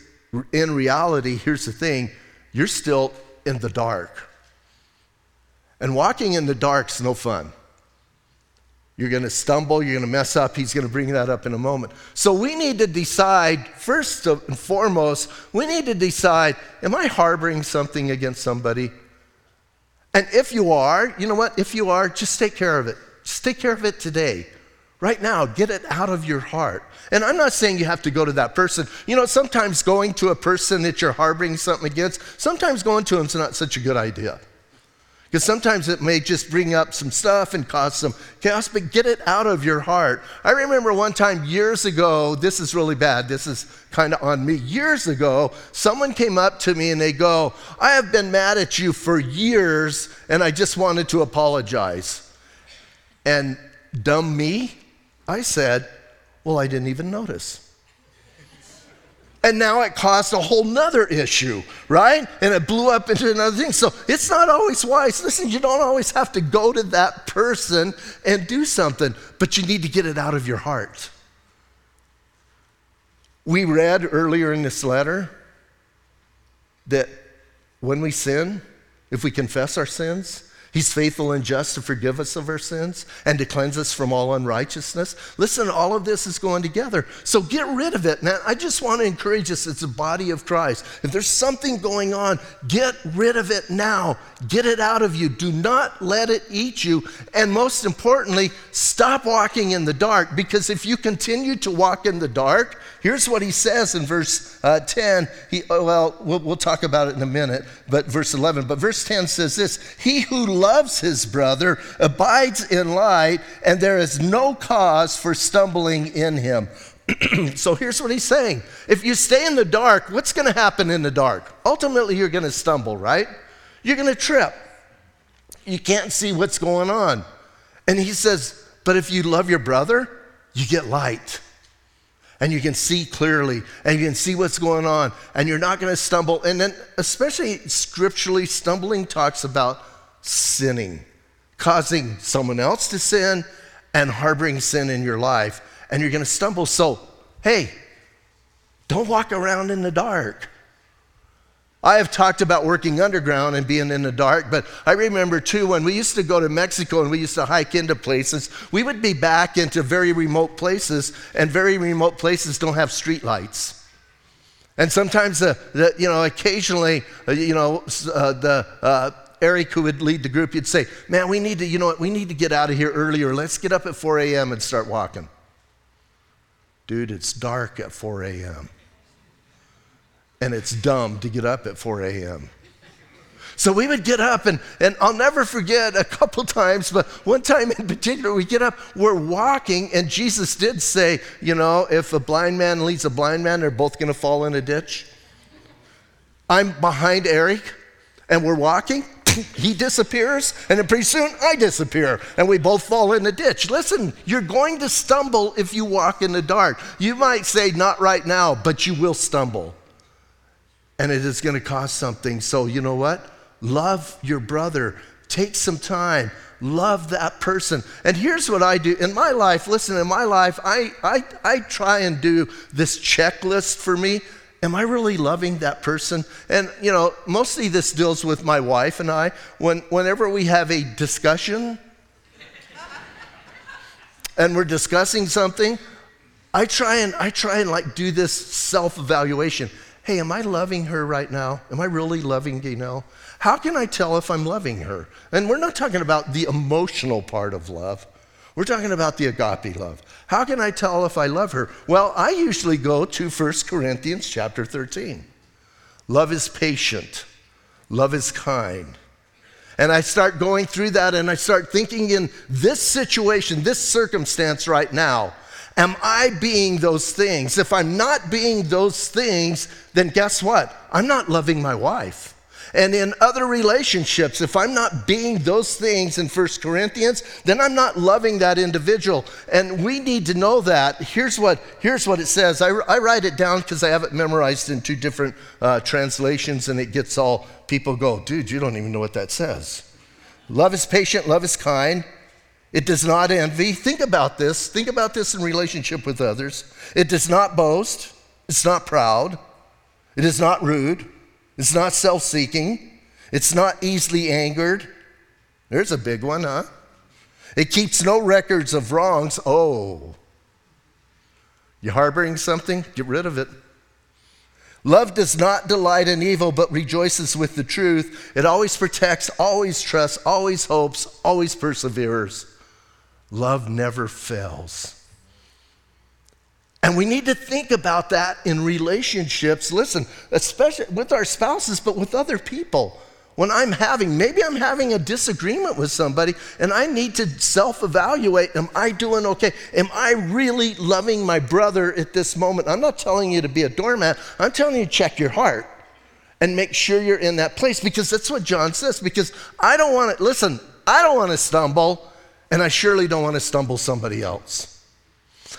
in 0.54 0.72
reality, 0.72 1.38
here's 1.38 1.66
the 1.66 1.72
thing 1.72 2.12
you're 2.54 2.68
still 2.68 3.14
in 3.46 3.60
the 3.60 3.70
dark. 3.70 4.30
And 5.80 5.96
walking 5.96 6.34
in 6.34 6.46
the 6.46 6.56
dark's 6.56 7.02
no 7.02 7.14
fun. 7.14 7.52
You're 8.98 9.10
going 9.10 9.24
to 9.24 9.32
stumble, 9.32 9.82
you're 9.82 9.94
going 9.94 10.06
to 10.06 10.12
mess 10.12 10.36
up. 10.36 10.56
He's 10.56 10.74
going 10.74 10.86
to 10.86 10.92
bring 10.92 11.12
that 11.14 11.28
up 11.28 11.48
in 11.48 11.54
a 11.54 11.58
moment. 11.58 11.92
So 12.14 12.34
we 12.34 12.56
need 12.56 12.78
to 12.80 12.88
decide, 12.88 13.66
first 13.68 14.28
and 14.28 14.58
foremost, 14.58 15.32
we 15.54 15.66
need 15.66 15.88
to 15.88 15.96
decide 15.96 16.56
am 16.84 16.94
I 16.94 17.08
harboring 17.08 17.64
something 17.64 18.12
against 18.12 18.42
somebody? 18.42 18.92
And 20.14 20.28
if 20.32 20.54
you 20.54 20.72
are, 20.72 21.16
you 21.18 21.26
know 21.26 21.36
what? 21.36 21.58
If 21.58 21.74
you 21.74 21.90
are, 21.90 22.10
just 22.10 22.38
take 22.38 22.56
care 22.56 22.78
of 22.78 22.88
it. 22.88 22.98
Just 23.24 23.44
take 23.44 23.60
care 23.60 23.72
of 23.72 23.86
it 23.86 24.00
today. 24.00 24.46
Right 25.02 25.20
now, 25.20 25.48
get 25.48 25.72
it 25.72 25.84
out 25.90 26.10
of 26.10 26.26
your 26.26 26.40
heart. 26.40 26.84
And 27.12 27.24
I'm 27.24 27.36
not 27.36 27.54
saying 27.54 27.80
you 27.80 27.86
have 27.86 28.04
to 28.04 28.12
go 28.12 28.24
to 28.24 28.32
that 28.34 28.54
person. 28.54 28.88
You 29.08 29.16
know, 29.16 29.26
sometimes 29.26 29.82
going 29.82 30.14
to 30.16 30.30
a 30.30 30.36
person 30.36 30.84
that 30.84 31.02
you're 31.02 31.12
harboring 31.12 31.58
something 31.58 31.92
against, 31.92 32.22
sometimes 32.40 32.84
going 32.84 33.04
to 33.06 33.16
them 33.16 33.26
is 33.26 33.36
not 33.36 33.56
such 33.56 33.76
a 33.78 33.80
good 33.80 33.98
idea. 33.98 34.40
Because 35.26 35.44
sometimes 35.44 35.88
it 35.88 36.02
may 36.02 36.20
just 36.20 36.52
bring 36.52 36.76
up 36.76 36.94
some 36.94 37.10
stuff 37.10 37.54
and 37.56 37.68
cause 37.68 37.96
some 37.96 38.14
chaos, 38.42 38.68
but 38.68 38.92
get 38.92 39.06
it 39.06 39.26
out 39.26 39.48
of 39.48 39.66
your 39.66 39.80
heart. 39.80 40.22
I 40.44 40.52
remember 40.52 40.94
one 40.94 41.14
time 41.14 41.46
years 41.46 41.86
ago, 41.86 42.36
this 42.36 42.60
is 42.60 42.76
really 42.76 42.96
bad, 42.96 43.28
this 43.28 43.48
is 43.48 43.66
kind 43.92 44.14
of 44.14 44.22
on 44.22 44.46
me. 44.46 44.56
Years 44.56 45.08
ago, 45.08 45.54
someone 45.72 46.14
came 46.14 46.38
up 46.38 46.60
to 46.60 46.76
me 46.76 46.92
and 46.92 47.00
they 47.00 47.14
go, 47.14 47.54
I 47.80 47.92
have 47.92 48.12
been 48.12 48.30
mad 48.30 48.58
at 48.58 48.78
you 48.78 48.92
for 48.92 49.20
years 49.20 50.10
and 50.28 50.44
I 50.44 50.52
just 50.52 50.76
wanted 50.76 51.08
to 51.10 51.22
apologize. 51.22 52.30
And 53.26 53.58
dumb 54.04 54.36
me, 54.36 54.81
I 55.32 55.42
said, 55.42 55.88
Well, 56.44 56.60
I 56.60 56.68
didn't 56.68 56.88
even 56.88 57.10
notice. 57.10 57.68
And 59.44 59.58
now 59.58 59.82
it 59.82 59.96
caused 59.96 60.34
a 60.34 60.40
whole 60.40 60.64
nother 60.64 61.06
issue, 61.06 61.64
right? 61.88 62.28
And 62.42 62.54
it 62.54 62.68
blew 62.68 62.92
up 62.92 63.10
into 63.10 63.32
another 63.32 63.56
thing. 63.56 63.72
So 63.72 63.92
it's 64.08 64.30
not 64.30 64.50
always 64.50 64.86
wise. 64.86 65.24
Listen, 65.24 65.50
you 65.50 65.60
don't 65.60 65.82
always 65.82 66.12
have 66.12 66.32
to 66.34 66.42
go 66.42 66.72
to 66.72 66.84
that 66.84 67.26
person 67.26 67.94
and 68.24 68.46
do 68.46 68.66
something, 68.66 69.16
but 69.40 69.58
you 69.58 69.66
need 69.66 69.82
to 69.82 69.90
get 69.90 70.06
it 70.06 70.20
out 70.20 70.36
of 70.36 70.48
your 70.48 70.58
heart. 70.58 71.10
We 73.44 73.66
read 73.66 74.08
earlier 74.12 74.54
in 74.54 74.62
this 74.62 74.84
letter 74.84 75.32
that 76.86 77.10
when 77.80 78.00
we 78.00 78.12
sin, 78.12 78.62
if 79.10 79.24
we 79.24 79.32
confess 79.32 79.76
our 79.76 79.88
sins, 79.88 80.51
He's 80.72 80.94
faithful 80.94 81.34
and 81.34 81.44
just 81.44 81.76
to 81.76 81.82
forgive 81.82 82.20
us 82.22 82.38
of 82.38 82.48
our 82.48 82.58
sins 82.58 83.06
and 83.26 83.38
to 83.40 83.46
cleanse 83.46 83.78
us 83.78 83.92
from 83.92 84.14
all 84.14 84.34
unrighteousness. 84.34 85.18
Listen, 85.38 85.70
all 85.70 85.94
of 85.94 86.06
this 86.06 86.26
is 86.26 86.40
going 86.40 86.64
together. 86.64 87.06
So 87.26 87.42
get 87.42 87.68
rid 87.68 87.94
of 87.94 88.06
it. 88.06 88.24
Now, 88.24 88.40
I 88.48 88.56
just 88.56 88.82
want 88.82 89.02
to 89.02 89.06
encourage 89.06 89.52
us 89.52 89.68
as 89.68 89.84
a 89.84 89.88
body 89.88 90.30
of 90.30 90.46
Christ. 90.46 90.86
If 91.04 91.12
there's 91.12 91.28
something 91.28 91.78
going 91.78 92.14
on, 92.14 92.40
get 92.70 92.96
rid 93.14 93.36
of 93.36 93.52
it 93.52 93.70
now. 93.70 94.18
Get 94.48 94.66
it 94.66 94.80
out 94.80 95.02
of 95.02 95.14
you. 95.14 95.28
Do 95.28 95.52
not 95.52 96.02
let 96.02 96.30
it 96.30 96.44
eat 96.50 96.86
you. 96.86 97.04
And 97.34 97.52
most 97.52 97.86
importantly, 97.86 98.52
stop 98.72 99.26
walking 99.26 99.72
in 99.72 99.84
the 99.84 99.94
dark 99.94 100.38
because 100.38 100.70
if 100.70 100.86
you 100.86 100.96
continue 100.96 101.58
to 101.58 101.72
walk 101.72 102.06
in 102.06 102.18
the 102.18 102.30
dark, 102.30 102.82
here's 103.02 103.28
what 103.28 103.42
he 103.42 103.52
says 103.52 103.94
in 103.94 104.06
verse 104.06 104.58
uh, 104.64 104.80
10. 104.80 105.28
He, 105.50 105.64
oh, 105.70 105.84
well, 105.84 106.16
well, 106.22 106.40
we'll 106.40 106.56
talk 106.56 106.84
about 106.84 107.10
it 107.10 107.16
in 107.16 107.22
a 107.22 107.28
minute, 107.28 107.66
but 107.90 108.06
verse 108.06 108.34
11. 108.34 108.68
But 108.68 108.78
verse 108.78 109.04
10 109.04 109.28
says 109.28 109.58
this 109.58 109.96
He 110.00 110.22
who 110.22 110.46
loves 110.62 111.02
his 111.02 111.26
brother 111.26 111.80
abides 112.00 112.72
in 112.72 112.94
light, 112.96 113.42
and 113.66 113.82
there 113.82 113.98
is 113.98 114.20
no 114.20 114.56
cause 114.56 115.18
for 115.18 115.34
stumbling 115.34 116.08
in 116.08 116.38
him. 116.38 116.70
so 117.56 117.76
here's 117.76 118.02
what 118.02 118.12
he's 118.12 118.24
saying 118.24 118.64
if 118.88 119.04
you 119.04 119.16
stay 119.16 119.46
in 119.46 119.56
the 119.56 119.66
dark, 119.66 120.10
what's 120.10 120.32
going 120.32 120.48
to 120.48 120.54
happen 120.54 120.90
in 120.90 121.02
the 121.02 121.12
dark? 121.12 121.54
Ultimately, 121.66 122.16
you're 122.16 122.30
going 122.30 122.44
to 122.44 122.52
stumble, 122.52 122.96
right? 122.96 123.28
You're 123.84 123.98
going 123.98 124.14
to 124.14 124.20
trip. 124.20 124.54
You 125.66 125.80
can't 125.80 126.12
see 126.12 126.32
what's 126.32 126.58
going 126.58 126.90
on. 126.90 127.24
And 127.88 128.00
he 128.00 128.14
says, 128.14 128.64
but 128.84 128.96
if 128.96 129.12
you 129.12 129.24
love 129.24 129.50
your 129.50 129.60
brother, 129.60 130.10
you 130.54 130.66
get 130.66 130.86
light 130.86 131.40
and 132.40 132.52
you 132.52 132.60
can 132.60 132.74
see 132.74 133.06
clearly 133.06 133.62
and 133.86 134.00
you 134.00 134.06
can 134.06 134.16
see 134.16 134.36
what's 134.36 134.58
going 134.58 134.86
on 134.86 135.12
and 135.36 135.48
you're 135.48 135.60
not 135.60 135.80
going 135.80 135.92
to 135.92 135.98
stumble. 135.98 136.42
And 136.44 136.60
then, 136.60 136.74
especially 136.98 137.58
scripturally, 137.68 138.46
stumbling 138.46 139.06
talks 139.06 139.44
about 139.44 139.82
sinning, 140.22 141.04
causing 141.58 142.18
someone 142.20 142.60
else 142.60 142.88
to 142.90 143.00
sin 143.00 143.44
and 143.94 144.10
harboring 144.10 144.60
sin 144.60 144.90
in 144.90 145.04
your 145.04 145.18
life, 145.18 145.62
and 145.90 146.02
you're 146.02 146.12
going 146.12 146.24
to 146.24 146.30
stumble. 146.30 146.66
So, 146.66 147.00
hey, 147.44 147.70
don't 148.88 149.08
walk 149.08 149.32
around 149.32 149.72
in 149.72 149.82
the 149.82 149.92
dark. 149.92 150.50
I 151.84 151.96
have 151.96 152.12
talked 152.12 152.42
about 152.42 152.64
working 152.64 153.02
underground 153.02 153.56
and 153.56 153.66
being 153.66 153.90
in 153.90 154.04
the 154.04 154.12
dark, 154.12 154.52
but 154.52 154.68
I 154.86 154.92
remember 154.92 155.40
too 155.40 155.66
when 155.66 155.84
we 155.84 155.94
used 155.94 156.14
to 156.16 156.24
go 156.24 156.40
to 156.40 156.48
Mexico 156.48 157.02
and 157.02 157.10
we 157.10 157.18
used 157.18 157.34
to 157.36 157.46
hike 157.46 157.74
into 157.74 157.96
places, 157.96 158.52
we 158.72 158.84
would 158.84 159.02
be 159.02 159.14
back 159.14 159.58
into 159.58 159.82
very 159.82 160.14
remote 160.14 160.58
places, 160.58 161.12
and 161.34 161.50
very 161.50 161.80
remote 161.80 162.20
places 162.20 162.60
don't 162.60 162.76
have 162.76 162.92
street 162.92 163.24
lights. 163.24 163.84
And 164.78 164.92
sometimes, 164.92 165.40
the, 165.40 165.58
the 165.74 165.94
you 165.98 166.08
know, 166.08 166.24
occasionally, 166.24 167.04
uh, 167.28 167.32
you 167.32 167.56
know, 167.56 167.84
uh, 168.14 168.34
the 168.34 168.66
uh, 168.82 169.12
Eric, 169.42 169.72
who 169.72 169.82
would 169.84 170.02
lead 170.02 170.24
the 170.24 170.30
group, 170.30 170.54
you'd 170.54 170.68
say, 170.68 170.86
Man, 171.10 171.28
we 171.28 171.40
need 171.40 171.60
to, 171.60 171.66
you 171.66 171.80
know 171.80 171.88
what, 171.88 172.00
we 172.00 172.10
need 172.10 172.30
to 172.30 172.36
get 172.36 172.52
out 172.52 172.70
of 172.70 172.78
here 172.78 172.92
earlier. 172.92 173.34
Let's 173.34 173.58
get 173.58 173.72
up 173.72 173.86
at 173.86 173.96
4 173.96 174.20
a.m. 174.20 174.52
and 174.52 174.62
start 174.62 174.88
walking. 174.88 175.28
Dude, 176.88 177.12
it's 177.12 177.34
dark 177.34 177.80
at 177.80 177.92
4 177.92 178.24
a.m. 178.24 178.70
And 180.42 180.54
it's 180.54 180.72
dumb 180.72 181.20
to 181.20 181.30
get 181.30 181.46
up 181.46 181.66
at 181.66 181.78
4 181.78 182.02
a.m. 182.02 182.50
So 183.56 183.72
we 183.72 183.88
would 183.88 184.04
get 184.04 184.20
up, 184.20 184.48
and, 184.48 184.60
and 184.80 184.96
I'll 185.00 185.14
never 185.14 185.46
forget 185.46 185.96
a 185.96 186.04
couple 186.04 186.44
times, 186.46 186.92
but 186.92 187.06
one 187.28 187.44
time 187.44 187.72
in 187.72 187.88
particular, 187.88 188.34
we 188.34 188.44
get 188.44 188.62
up, 188.64 188.76
we're 188.96 189.14
walking, 189.14 189.92
and 189.94 190.10
Jesus 190.10 190.56
did 190.56 190.82
say, 190.82 191.20
you 191.42 191.54
know, 191.54 191.86
if 191.92 192.12
a 192.14 192.20
blind 192.20 192.58
man 192.58 192.84
leads 192.84 193.06
a 193.06 193.10
blind 193.10 193.44
man, 193.44 193.60
they're 193.60 193.70
both 193.70 194.00
going 194.00 194.08
to 194.08 194.20
fall 194.20 194.46
in 194.46 194.56
a 194.56 194.62
ditch. 194.62 195.06
I'm 196.50 196.72
behind 196.82 197.28
Eric, 197.28 197.62
and 198.30 198.44
we're 198.44 198.56
walking, 198.56 199.06
he 199.56 199.74
disappears, 199.74 200.54
and 200.70 200.78
then 200.78 200.88
pretty 200.88 201.04
soon 201.04 201.30
I 201.42 201.56
disappear, 201.56 202.20
and 202.38 202.48
we 202.48 202.58
both 202.58 202.84
fall 202.84 203.14
in 203.14 203.24
the 203.24 203.32
ditch. 203.32 203.70
Listen, 203.70 204.14
you're 204.26 204.42
going 204.42 204.80
to 204.80 204.90
stumble 204.90 205.54
if 205.58 205.74
you 205.74 205.86
walk 205.86 206.22
in 206.22 206.32
the 206.32 206.42
dark. 206.42 206.82
You 207.00 207.16
might 207.16 207.46
say, 207.46 207.72
not 207.72 208.00
right 208.02 208.26
now, 208.26 208.56
but 208.56 208.86
you 208.86 208.94
will 208.94 209.14
stumble. 209.14 209.76
And 211.00 211.12
it 211.12 211.26
is 211.26 211.42
going 211.42 211.56
to 211.56 211.62
cost 211.62 211.96
something. 211.96 212.42
So, 212.42 212.66
you 212.66 212.82
know 212.82 212.96
what? 212.96 213.26
Love 213.62 214.18
your 214.22 214.40
brother. 214.40 215.00
Take 215.28 215.56
some 215.56 215.78
time. 215.78 216.32
Love 216.60 217.10
that 217.10 217.40
person. 217.40 217.84
And 218.04 218.16
here's 218.16 218.50
what 218.50 218.62
I 218.62 218.78
do 218.78 218.96
in 218.96 219.14
my 219.14 219.32
life. 219.32 219.68
Listen, 219.68 219.98
in 219.98 220.08
my 220.08 220.26
life, 220.26 220.60
I, 220.64 220.92
I, 221.04 221.24
I 221.44 221.60
try 221.60 222.00
and 222.02 222.22
do 222.22 222.48
this 222.72 223.00
checklist 223.00 223.78
for 223.78 223.98
me 223.98 224.22
am 224.64 224.76
I 224.76 224.82
really 224.82 225.18
loving 225.18 225.58
that 225.60 225.82
person? 225.82 226.24
And, 226.50 226.72
you 226.82 226.92
know, 226.92 227.14
mostly 227.26 227.68
this 227.68 227.92
deals 227.92 228.24
with 228.24 228.44
my 228.44 228.60
wife 228.60 229.00
and 229.00 229.10
I. 229.10 229.32
When, 229.58 229.80
whenever 229.90 230.30
we 230.30 230.46
have 230.46 230.72
a 230.72 230.84
discussion 230.84 231.80
and 234.38 234.56
we're 234.56 234.66
discussing 234.66 235.28
something, 235.28 235.78
I 236.54 236.66
try 236.66 236.98
and 236.98 237.16
I 237.16 237.30
try 237.30 237.60
and 237.60 237.72
like 237.72 237.96
do 237.96 238.12
this 238.12 238.34
self-evaluation. 238.34 239.70
Hey, 240.04 240.20
am 240.20 240.32
I 240.32 240.42
loving 240.42 240.86
her 240.86 241.06
right 241.06 241.32
now? 241.32 241.62
Am 241.72 241.80
I 241.80 241.86
really 241.86 242.22
loving 242.22 242.60
Gaynell? 242.60 243.04
How 243.40 243.58
can 243.58 243.78
I 243.78 243.86
tell 243.86 244.18
if 244.18 244.30
I'm 244.30 244.46
loving 244.46 244.82
her? 244.82 245.08
And 245.32 245.48
we're 245.48 245.58
not 245.58 245.76
talking 245.76 246.02
about 246.02 246.34
the 246.34 246.44
emotional 246.44 247.22
part 247.22 247.54
of 247.54 247.70
love. 247.70 248.06
We're 248.56 248.66
talking 248.66 248.92
about 248.92 249.18
the 249.18 249.28
agape 249.28 249.78
love. 249.78 250.02
How 250.28 250.44
can 250.44 250.60
I 250.60 250.72
tell 250.72 251.06
if 251.06 251.18
I 251.18 251.28
love 251.28 251.54
her? 251.54 251.70
Well, 251.88 252.14
I 252.16 252.32
usually 252.32 252.78
go 252.78 253.06
to 253.06 253.30
1 253.30 253.54
Corinthians 253.68 254.28
chapter 254.28 254.66
13. 254.66 255.26
Love 256.08 256.32
is 256.32 256.50
patient, 256.50 257.26
love 257.90 258.14
is 258.14 258.32
kind. 258.32 258.98
And 259.78 259.92
I 259.92 260.02
start 260.02 260.38
going 260.38 260.66
through 260.66 260.92
that 260.92 261.16
and 261.16 261.32
I 261.32 261.36
start 261.36 261.72
thinking 261.72 262.10
in 262.10 262.30
this 262.50 262.82
situation, 262.82 263.64
this 263.64 263.80
circumstance 263.80 264.68
right 264.68 264.92
now, 264.92 265.34
am 265.78 265.96
I 266.04 266.32
being 266.42 266.78
those 266.78 267.14
things? 267.14 267.58
If 267.58 267.72
I'm 267.72 267.96
not 267.96 268.30
being 268.30 268.64
those 268.64 269.08
things, 269.08 269.70
then 269.94 270.10
guess 270.10 270.44
what? 270.44 270.76
I'm 270.92 271.08
not 271.08 271.30
loving 271.30 271.62
my 271.62 271.74
wife. 271.74 272.31
And 272.74 272.96
in 272.96 273.14
other 273.20 273.46
relationships, 273.46 274.40
if 274.40 274.56
I'm 274.56 274.74
not 274.74 275.06
being 275.06 275.40
those 275.40 275.76
things 275.76 276.18
in 276.18 276.30
First 276.30 276.62
Corinthians, 276.62 277.24
then 277.44 277.60
I'm 277.60 277.76
not 277.76 277.98
loving 277.98 278.40
that 278.40 278.58
individual. 278.58 279.26
And 279.52 279.84
we 279.84 280.00
need 280.00 280.26
to 280.28 280.34
know 280.34 280.62
that. 280.62 281.02
Here's 281.02 281.38
what, 281.38 281.62
here's 281.82 282.08
what 282.08 282.20
it 282.20 282.28
says. 282.28 282.62
I, 282.62 282.70
I 282.70 283.00
write 283.00 283.26
it 283.26 283.36
down 283.36 283.60
because 283.60 283.84
I 283.84 283.90
have 283.90 284.04
it 284.04 284.14
memorized 284.14 284.70
in 284.70 284.80
two 284.80 284.96
different 284.96 285.36
uh, 285.62 285.82
translations, 285.82 286.70
and 286.70 286.80
it 286.80 286.94
gets 286.94 287.18
all 287.18 287.48
people 287.68 287.96
go, 287.96 288.22
dude, 288.22 288.50
you 288.50 288.60
don't 288.60 288.78
even 288.78 288.92
know 288.92 289.00
what 289.00 289.14
that 289.14 289.32
says. 289.32 289.90
Love 290.50 290.74
is 290.74 290.86
patient, 290.86 291.28
love 291.28 291.44
is 291.44 291.56
kind. 291.56 292.06
It 292.74 292.86
does 292.86 293.06
not 293.06 293.32
envy. 293.32 293.74
Think 293.74 294.00
about 294.00 294.38
this. 294.38 294.70
Think 294.70 294.88
about 294.88 295.14
this 295.14 295.34
in 295.34 295.42
relationship 295.42 296.06
with 296.06 296.22
others. 296.22 296.64
It 296.96 297.10
does 297.10 297.30
not 297.30 297.58
boast. 297.58 298.14
It's 298.48 298.64
not 298.64 298.86
proud. 298.86 299.38
It 300.16 300.24
is 300.24 300.40
not 300.40 300.64
rude. 300.64 301.06
It's 301.62 301.76
not 301.76 301.94
self 301.94 302.24
seeking, 302.24 302.90
it's 303.32 303.54
not 303.54 303.84
easily 303.84 304.32
angered, 304.32 304.88
There's 305.70 305.92
a 305.92 305.98
big 305.98 306.24
one, 306.24 306.42
huh? 306.42 306.64
It 307.56 307.70
keeps 307.70 308.04
no 308.04 308.20
records 308.20 308.74
of 308.74 308.92
wrongs. 308.92 309.40
Oh. 309.46 310.16
You 311.80 311.92
harboring 311.92 312.38
something? 312.38 312.84
Get 312.96 313.06
rid 313.06 313.28
of 313.28 313.38
it. 313.38 313.48
Love 314.84 315.14
does 315.14 315.38
not 315.38 315.68
delight 315.68 316.08
in 316.08 316.24
evil, 316.24 316.52
but 316.52 316.72
rejoices 316.72 317.38
with 317.38 317.56
the 317.56 317.64
truth. 317.64 318.32
It 318.36 318.44
always 318.44 318.76
protects, 318.76 319.30
always 319.38 319.84
trusts, 319.84 320.18
always 320.26 320.66
hopes, 320.66 321.20
always 321.24 321.54
perseveres. 321.54 322.48
Love 323.30 323.70
never 323.70 324.08
fails. 324.08 325.01
And 326.84 326.98
we 326.98 327.06
need 327.06 327.26
to 327.26 327.36
think 327.36 327.72
about 327.72 328.10
that 328.10 328.38
in 328.46 328.64
relationships. 328.64 329.72
Listen, 329.72 330.08
especially 330.32 330.86
with 330.92 331.12
our 331.12 331.26
spouses, 331.26 331.80
but 331.80 331.96
with 331.96 332.16
other 332.16 332.40
people 332.40 333.00
when 333.36 333.50
I'm 333.50 333.72
having, 333.72 334.18
maybe 334.18 334.44
I'm 334.44 334.56
having 334.56 334.94
a 334.94 335.00
disagreement 335.00 335.78
with 335.78 335.90
somebody 335.90 336.34
and 336.60 336.74
I 336.74 336.86
need 336.86 337.16
to 337.16 337.28
self 337.28 337.82
evaluate 337.82 338.56
am 338.56 338.70
I 338.76 338.92
doing 338.92 339.26
okay? 339.26 339.52
Am 339.74 339.88
I 339.94 340.12
really 340.12 340.76
loving 340.76 341.26
my 341.26 341.40
brother 341.40 341.94
at 341.94 342.14
this 342.14 342.36
moment? 342.36 342.68
I'm 342.68 342.82
not 342.82 342.98
telling 342.98 343.32
you 343.32 343.42
to 343.42 343.48
be 343.48 343.64
a 343.64 343.70
doormat, 343.70 344.18
I'm 344.38 344.52
telling 344.52 344.76
you 344.76 344.86
to 344.86 344.92
check 344.92 345.18
your 345.18 345.30
heart 345.30 345.66
and 346.42 346.56
make 346.56 346.74
sure 346.74 347.02
you're 347.02 347.18
in 347.18 347.38
that 347.38 347.56
place 347.56 347.80
because 347.80 348.10
that's 348.10 348.30
what 348.30 348.44
John 348.44 348.74
says. 348.74 349.00
Because 349.00 349.32
I 349.60 349.78
don't 349.78 349.94
want 349.94 350.18
to, 350.18 350.24
listen, 350.24 350.60
I 350.86 351.02
don't 351.02 351.16
want 351.18 351.32
to 351.32 351.38
stumble 351.38 352.12
and 352.52 352.62
I 352.62 352.68
surely 352.68 353.08
don't 353.08 353.24
want 353.24 353.38
to 353.38 353.40
stumble 353.40 353.78
somebody 353.78 354.22
else. 354.22 354.71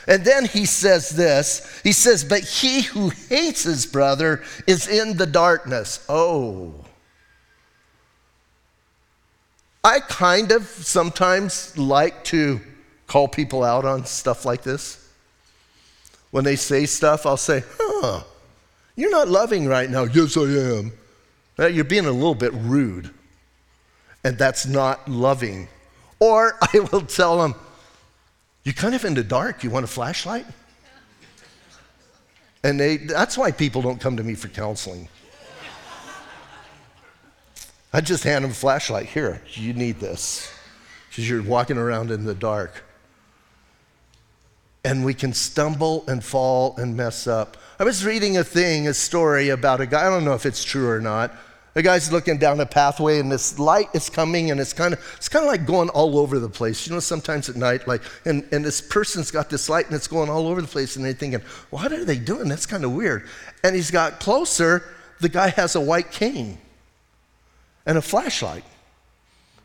And 0.07 0.25
then 0.25 0.47
he 0.47 0.67
says 0.67 1.11
this 1.11 1.81
He 1.83 1.93
says, 1.93 2.25
But 2.25 2.43
he 2.43 2.83
who 2.83 3.11
hates 3.11 3.65
his 3.65 3.87
brother 3.87 4.43
is 4.67 4.89
in 4.89 5.17
the 5.17 5.27
darkness. 5.27 6.05
Oh. 6.09 6.75
I 9.85 9.99
kind 10.01 10.53
of 10.53 10.63
sometimes 10.65 11.77
like 11.77 12.23
to 12.25 12.61
call 13.09 13.27
people 13.27 13.65
out 13.65 13.85
on 13.85 14.07
stuff 14.07 14.45
like 14.45 14.63
this. 14.63 14.99
When 16.31 16.45
they 16.45 16.57
say 16.57 16.87
stuff, 16.87 17.27
I'll 17.27 17.37
say, 17.37 17.63
huh, 17.79 18.23
you're 18.97 19.11
not 19.11 19.29
loving 19.29 19.67
right 19.67 19.91
now. 19.91 20.05
Yes, 20.05 20.37
I 20.37 20.43
am. 20.43 20.93
Well, 21.59 21.69
you're 21.69 21.85
being 21.85 22.07
a 22.07 22.13
little 22.13 22.35
bit 22.35 22.53
rude, 22.55 23.11
and 24.25 24.39
that's 24.39 24.67
not 24.67 25.07
loving. 25.09 25.69
Or 26.21 26.57
I 26.63 26.79
will 26.91 27.03
tell 27.03 27.39
them, 27.39 27.55
you're 28.65 28.75
kind 28.75 28.95
of 28.95 29.05
in 29.05 29.15
the 29.15 29.25
dark. 29.25 29.65
You 29.65 29.71
want 29.71 29.85
a 29.85 29.89
flashlight? 29.89 30.47
And 32.65 32.79
they, 32.79 32.97
that's 32.97 33.37
why 33.37 33.51
people 33.51 33.83
don't 33.83 34.01
come 34.01 34.17
to 34.17 34.23
me 34.23 34.35
for 34.35 34.49
counseling. 34.49 35.09
I 37.93 38.01
just 38.01 38.25
hand 38.25 38.45
them 38.45 38.53
a 38.53 38.55
flashlight. 38.55 39.07
Here, 39.07 39.43
you 39.53 39.75
need 39.75 39.99
this 40.01 40.51
because 41.11 41.29
you're 41.29 41.43
walking 41.43 41.77
around 41.77 42.11
in 42.11 42.25
the 42.25 42.35
dark. 42.35 42.85
And 44.85 45.05
we 45.05 45.13
can 45.13 45.33
stumble 45.33 46.05
and 46.09 46.25
fall 46.25 46.75
and 46.77 46.97
mess 46.97 47.27
up. 47.27 47.57
I 47.79 47.85
was 47.85 48.05
reading 48.05 48.37
a 48.37 48.45
thing, 48.45 48.89
a 48.89 48.95
story 48.95 49.49
about 49.51 49.81
a 49.81 49.87
guy, 49.87 50.07
I 50.07 50.11
don't 50.11 50.25
know 50.25 50.35
if 50.35 50.47
it's 50.47 50.65
true 50.65 50.89
or 50.89 51.01
not. 51.01 51.35
The 51.75 51.83
guy's 51.83 52.13
looking 52.13 52.37
down 52.37 52.61
a 52.61 52.67
pathway 52.67 53.19
and 53.19 53.33
this 53.33 53.59
light 53.59 53.89
is 53.95 54.11
coming 54.11 54.51
and 54.51 54.61
it's 54.61 54.75
kind 54.75 54.93
of 54.93 55.15
it's 55.17 55.29
kind 55.29 55.45
of 55.45 55.51
like 55.51 55.67
going 55.67 55.89
all 55.91 56.19
over 56.19 56.39
the 56.39 56.49
place. 56.49 56.87
You 56.87 56.93
know, 56.93 57.01
sometimes 57.01 57.49
at 57.49 57.57
night, 57.57 57.89
like 57.89 58.03
and, 58.27 58.47
and 58.53 58.63
this 58.63 58.81
person's 58.81 59.31
got 59.31 59.49
this 59.49 59.71
light 59.71 59.87
and 59.87 59.95
it's 59.95 60.07
going 60.07 60.29
all 60.29 60.49
over 60.49 60.61
the 60.61 60.69
place 60.69 60.97
and 60.97 61.05
they're 61.05 61.15
thinking, 61.15 61.41
what 61.71 61.93
are 61.93 62.05
they 62.05 62.19
doing? 62.19 62.49
That's 62.49 62.67
kind 62.67 62.85
of 62.85 62.93
weird. 62.93 63.27
And 63.65 63.75
he's 63.75 63.91
got 63.91 64.21
closer, 64.21 64.85
the 65.21 65.31
guy 65.31 65.49
has 65.49 65.75
a 65.75 65.81
white 65.81 66.11
cane 66.11 66.59
and 67.87 67.97
a 67.97 68.03
flashlight. 68.03 68.65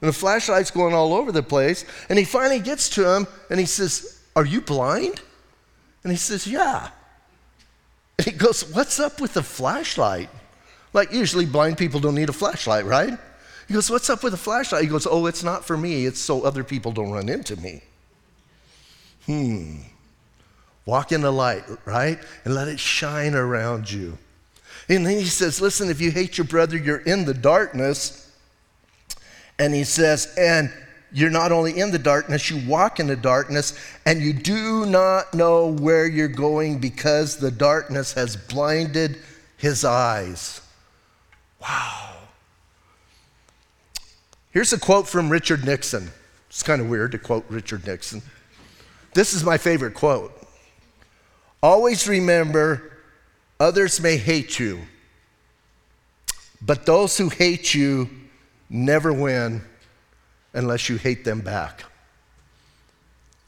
And 0.02 0.08
the 0.08 0.14
flashlight's 0.14 0.72
going 0.72 0.94
all 0.94 1.14
over 1.14 1.32
the 1.32 1.44
place. 1.44 1.84
And 2.10 2.20
he 2.20 2.26
finally 2.26 2.60
gets 2.60 2.90
to 2.92 3.16
him 3.16 3.28
and 3.50 3.60
he 3.60 3.66
says, 3.66 4.22
Are 4.36 4.46
you 4.46 4.62
blind? 4.62 5.22
And 6.04 6.12
he 6.12 6.18
says, 6.18 6.48
Yeah. 6.48 6.90
And 8.18 8.26
he 8.26 8.32
goes, 8.32 8.62
What's 8.74 9.00
up 9.00 9.20
with 9.20 9.34
the 9.34 9.44
flashlight? 9.44 10.30
Like, 10.98 11.14
usually 11.14 11.46
blind 11.46 11.78
people 11.78 12.00
don't 12.00 12.16
need 12.16 12.28
a 12.28 12.34
flashlight, 12.34 12.84
right? 12.86 13.20
He 13.68 13.76
goes, 13.76 13.88
What's 13.88 14.10
up 14.10 14.24
with 14.24 14.34
a 14.34 14.38
flashlight? 14.38 14.82
He 14.82 14.90
goes, 14.90 15.06
Oh, 15.06 15.28
it's 15.28 15.44
not 15.44 15.64
for 15.64 15.78
me. 15.78 16.08
It's 16.08 16.20
so 16.20 16.42
other 16.42 16.64
people 16.64 16.92
don't 16.92 17.12
run 17.12 17.30
into 17.30 17.56
me. 17.56 17.84
Hmm. 19.28 19.76
Walk 20.88 21.12
in 21.12 21.22
the 21.22 21.32
light, 21.32 21.66
right? 21.86 22.18
And 22.46 22.56
let 22.56 22.68
it 22.68 22.80
shine 22.80 23.36
around 23.36 23.92
you. 23.92 24.18
And 24.90 25.06
then 25.06 25.20
he 25.20 25.26
says, 25.26 25.62
Listen, 25.62 25.92
if 25.92 26.02
you 26.02 26.10
hate 26.10 26.40
your 26.40 26.46
brother, 26.46 26.76
you're 26.76 26.98
in 27.02 27.26
the 27.26 27.34
darkness. 27.36 28.32
And 29.60 29.76
he 29.76 29.84
says, 29.84 30.34
And 30.36 30.74
you're 31.12 31.30
not 31.30 31.52
only 31.52 31.78
in 31.78 31.92
the 31.92 32.00
darkness, 32.00 32.50
you 32.50 32.68
walk 32.68 33.00
in 33.00 33.06
the 33.06 33.16
darkness, 33.16 33.80
and 34.08 34.20
you 34.20 34.34
do 34.34 34.88
not 34.88 35.32
know 35.36 35.68
where 35.74 36.08
you're 36.08 36.28
going 36.28 36.80
because 36.80 37.38
the 37.38 37.52
darkness 37.52 38.14
has 38.14 38.36
blinded 38.36 39.20
his 39.58 39.86
eyes. 39.86 40.62
Wow. 41.62 42.14
Here's 44.52 44.74
a 44.74 44.80
quote 44.80 45.08
from 45.08 45.30
Richard 45.30 45.66
Nixon. 45.66 46.10
It's 46.50 46.64
kind 46.64 46.82
of 46.82 46.90
weird 46.90 47.12
to 47.12 47.20
quote 47.20 47.46
Richard 47.50 47.86
Nixon. 47.86 48.22
This 49.14 49.34
is 49.34 49.44
my 49.44 49.58
favorite 49.58 49.94
quote. 49.94 50.34
Always 51.62 52.08
remember 52.08 52.98
Others 53.60 54.02
may 54.02 54.18
hate 54.18 54.60
you, 54.60 54.82
but 56.62 56.86
those 56.86 57.18
who 57.18 57.30
hate 57.30 57.74
you 57.74 58.10
never 58.70 59.12
win 59.12 59.64
unless 60.54 60.90
you 60.90 60.98
hate 60.98 61.26
them 61.26 61.42
back. 61.42 61.84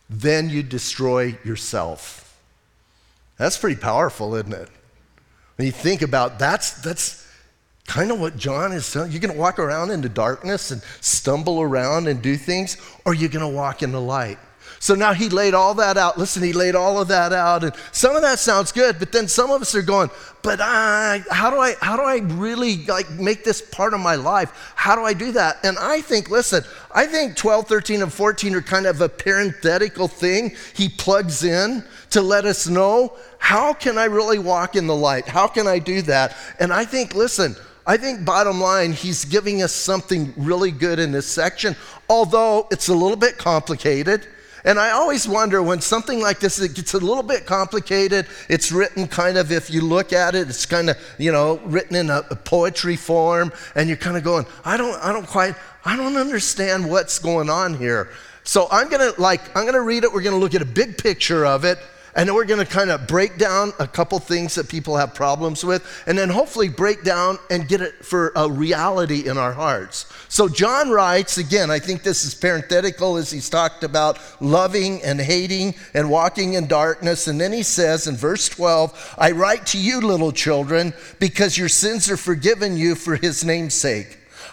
Then 0.09 0.49
you 0.49 0.63
destroy 0.63 1.37
yourself. 1.43 2.37
That's 3.37 3.57
pretty 3.57 3.79
powerful, 3.79 4.33
isn't 4.35 4.53
it? 4.53 4.69
When 5.57 5.67
you 5.67 5.71
think 5.71 6.01
about 6.01 6.39
that's 6.39 6.81
that's 6.81 7.27
kind 7.89 8.11
of 8.11 8.19
what 8.19 8.37
John 8.37 8.71
is 8.71 8.85
saying. 8.85 9.11
You're 9.11 9.19
going 9.19 9.33
to 9.33 9.39
walk 9.39 9.57
around 9.57 9.89
in 9.89 10.01
the 10.01 10.09
darkness 10.09 10.69
and 10.69 10.79
stumble 11.01 11.59
around 11.59 12.07
and 12.07 12.21
do 12.21 12.37
things, 12.37 12.77
or 13.03 13.15
you're 13.15 13.29
going 13.29 13.41
to 13.41 13.57
walk 13.57 13.81
in 13.81 13.91
the 13.91 13.99
light. 13.99 14.37
So 14.79 14.93
now 14.93 15.11
he 15.11 15.27
laid 15.27 15.55
all 15.55 15.73
that 15.73 15.97
out. 15.97 16.17
Listen, 16.17 16.43
he 16.43 16.53
laid 16.53 16.75
all 16.75 17.01
of 17.01 17.07
that 17.07 17.33
out. 17.33 17.63
And 17.63 17.73
some 17.91 18.15
of 18.15 18.21
that 18.21 18.37
sounds 18.37 18.71
good, 18.71 18.97
but 18.99 19.11
then 19.11 19.27
some 19.27 19.49
of 19.49 19.59
us 19.61 19.73
are 19.73 19.81
going, 19.81 20.11
but 20.43 20.59
I, 20.61 21.23
how 21.31 21.49
do 21.49 21.57
I, 21.57 21.75
how 21.81 21.97
do 21.97 22.03
I 22.03 22.17
really 22.37 22.85
like 22.85 23.09
make 23.09 23.43
this 23.43 23.59
part 23.59 23.95
of 23.95 23.99
my 23.99 24.15
life? 24.15 24.71
How 24.75 24.95
do 24.95 25.01
I 25.01 25.13
do 25.13 25.31
that? 25.31 25.57
And 25.63 25.77
I 25.79 25.99
think, 25.99 26.29
listen, 26.29 26.63
I 26.93 27.07
think 27.07 27.35
12, 27.37 27.67
13, 27.67 28.03
and 28.03 28.13
14 28.13 28.53
are 28.53 28.61
kind 28.61 28.85
of 28.85 29.01
a 29.01 29.09
parenthetical 29.09 30.07
thing 30.07 30.55
he 30.75 30.89
plugs 30.89 31.43
in 31.43 31.83
to 32.11 32.21
let 32.21 32.45
us 32.45 32.67
know 32.67 33.17
how 33.39 33.73
can 33.73 33.97
I 33.97 34.05
really 34.05 34.39
walk 34.39 34.75
in 34.75 34.85
the 34.85 34.95
light? 34.95 35.27
How 35.27 35.47
can 35.47 35.65
I 35.65 35.79
do 35.79 36.03
that? 36.03 36.37
And 36.59 36.71
I 36.71 36.85
think, 36.85 37.15
listen, 37.15 37.55
I 37.85 37.97
think 37.97 38.25
bottom 38.25 38.61
line, 38.61 38.93
he's 38.93 39.25
giving 39.25 39.63
us 39.63 39.73
something 39.73 40.33
really 40.37 40.71
good 40.71 40.99
in 40.99 41.11
this 41.11 41.25
section, 41.25 41.75
although 42.07 42.67
it's 42.71 42.87
a 42.87 42.93
little 42.93 43.17
bit 43.17 43.37
complicated. 43.37 44.27
And 44.65 44.77
I 44.77 44.91
always 44.91 45.27
wonder 45.27 45.63
when 45.63 45.79
something 45.81 46.19
like 46.19 46.39
this 46.39 46.59
it 46.59 46.75
gets 46.75 46.93
a 46.93 46.99
little 46.99 47.23
bit 47.23 47.45
complicated. 47.45 48.27
It's 48.49 48.71
written 48.71 49.07
kind 49.07 49.37
of, 49.37 49.51
if 49.51 49.69
you 49.69 49.81
look 49.81 50.11
at 50.11 50.35
it, 50.35 50.49
it's 50.49 50.65
kind 50.65 50.89
of, 50.89 50.97
you 51.17 51.31
know, 51.31 51.59
written 51.65 51.95
in 51.95 52.09
a, 52.09 52.23
a 52.29 52.35
poetry 52.35 52.97
form, 52.97 53.53
and 53.75 53.87
you're 53.87 53.97
kind 53.97 54.17
of 54.17 54.23
going, 54.23 54.45
I 54.65 54.75
don't, 54.77 55.01
I 55.01 55.13
don't 55.13 55.27
quite, 55.27 55.55
I 55.85 55.95
don't 55.95 56.17
understand 56.17 56.89
what's 56.89 57.19
going 57.19 57.49
on 57.49 57.75
here. 57.75 58.09
So 58.43 58.67
I'm 58.71 58.89
gonna 58.89 59.13
like, 59.17 59.41
I'm 59.55 59.65
gonna 59.65 59.81
read 59.81 60.03
it. 60.03 60.11
We're 60.11 60.21
gonna 60.23 60.37
look 60.37 60.55
at 60.55 60.61
a 60.61 60.65
big 60.65 60.97
picture 60.97 61.45
of 61.45 61.63
it, 61.63 61.79
and 62.15 62.27
then 62.27 62.35
we're 62.35 62.45
going 62.45 62.65
to 62.65 62.71
kind 62.71 62.89
of 62.89 63.07
break 63.07 63.37
down 63.37 63.73
a 63.79 63.87
couple 63.87 64.19
things 64.19 64.55
that 64.55 64.69
people 64.69 64.97
have 64.97 65.13
problems 65.13 65.63
with, 65.63 65.85
and 66.07 66.17
then 66.17 66.29
hopefully 66.29 66.69
break 66.69 67.03
down 67.03 67.37
and 67.49 67.67
get 67.67 67.81
it 67.81 68.05
for 68.05 68.31
a 68.35 68.49
reality 68.49 69.27
in 69.27 69.37
our 69.37 69.53
hearts. 69.53 70.11
So, 70.27 70.47
John 70.47 70.89
writes, 70.89 71.37
again, 71.37 71.71
I 71.71 71.79
think 71.79 72.03
this 72.03 72.25
is 72.25 72.35
parenthetical 72.35 73.17
as 73.17 73.31
he's 73.31 73.49
talked 73.49 73.83
about 73.83 74.19
loving 74.41 75.01
and 75.03 75.19
hating 75.19 75.75
and 75.93 76.09
walking 76.09 76.53
in 76.53 76.67
darkness. 76.67 77.27
And 77.27 77.39
then 77.39 77.51
he 77.51 77.63
says 77.63 78.07
in 78.07 78.15
verse 78.15 78.47
12, 78.49 79.15
I 79.17 79.31
write 79.31 79.65
to 79.67 79.79
you, 79.79 80.01
little 80.01 80.31
children, 80.31 80.93
because 81.19 81.57
your 81.57 81.69
sins 81.69 82.09
are 82.09 82.17
forgiven 82.17 82.77
you 82.77 82.95
for 82.95 83.15
his 83.15 83.43
name's 83.43 83.73
sake. 83.73 84.18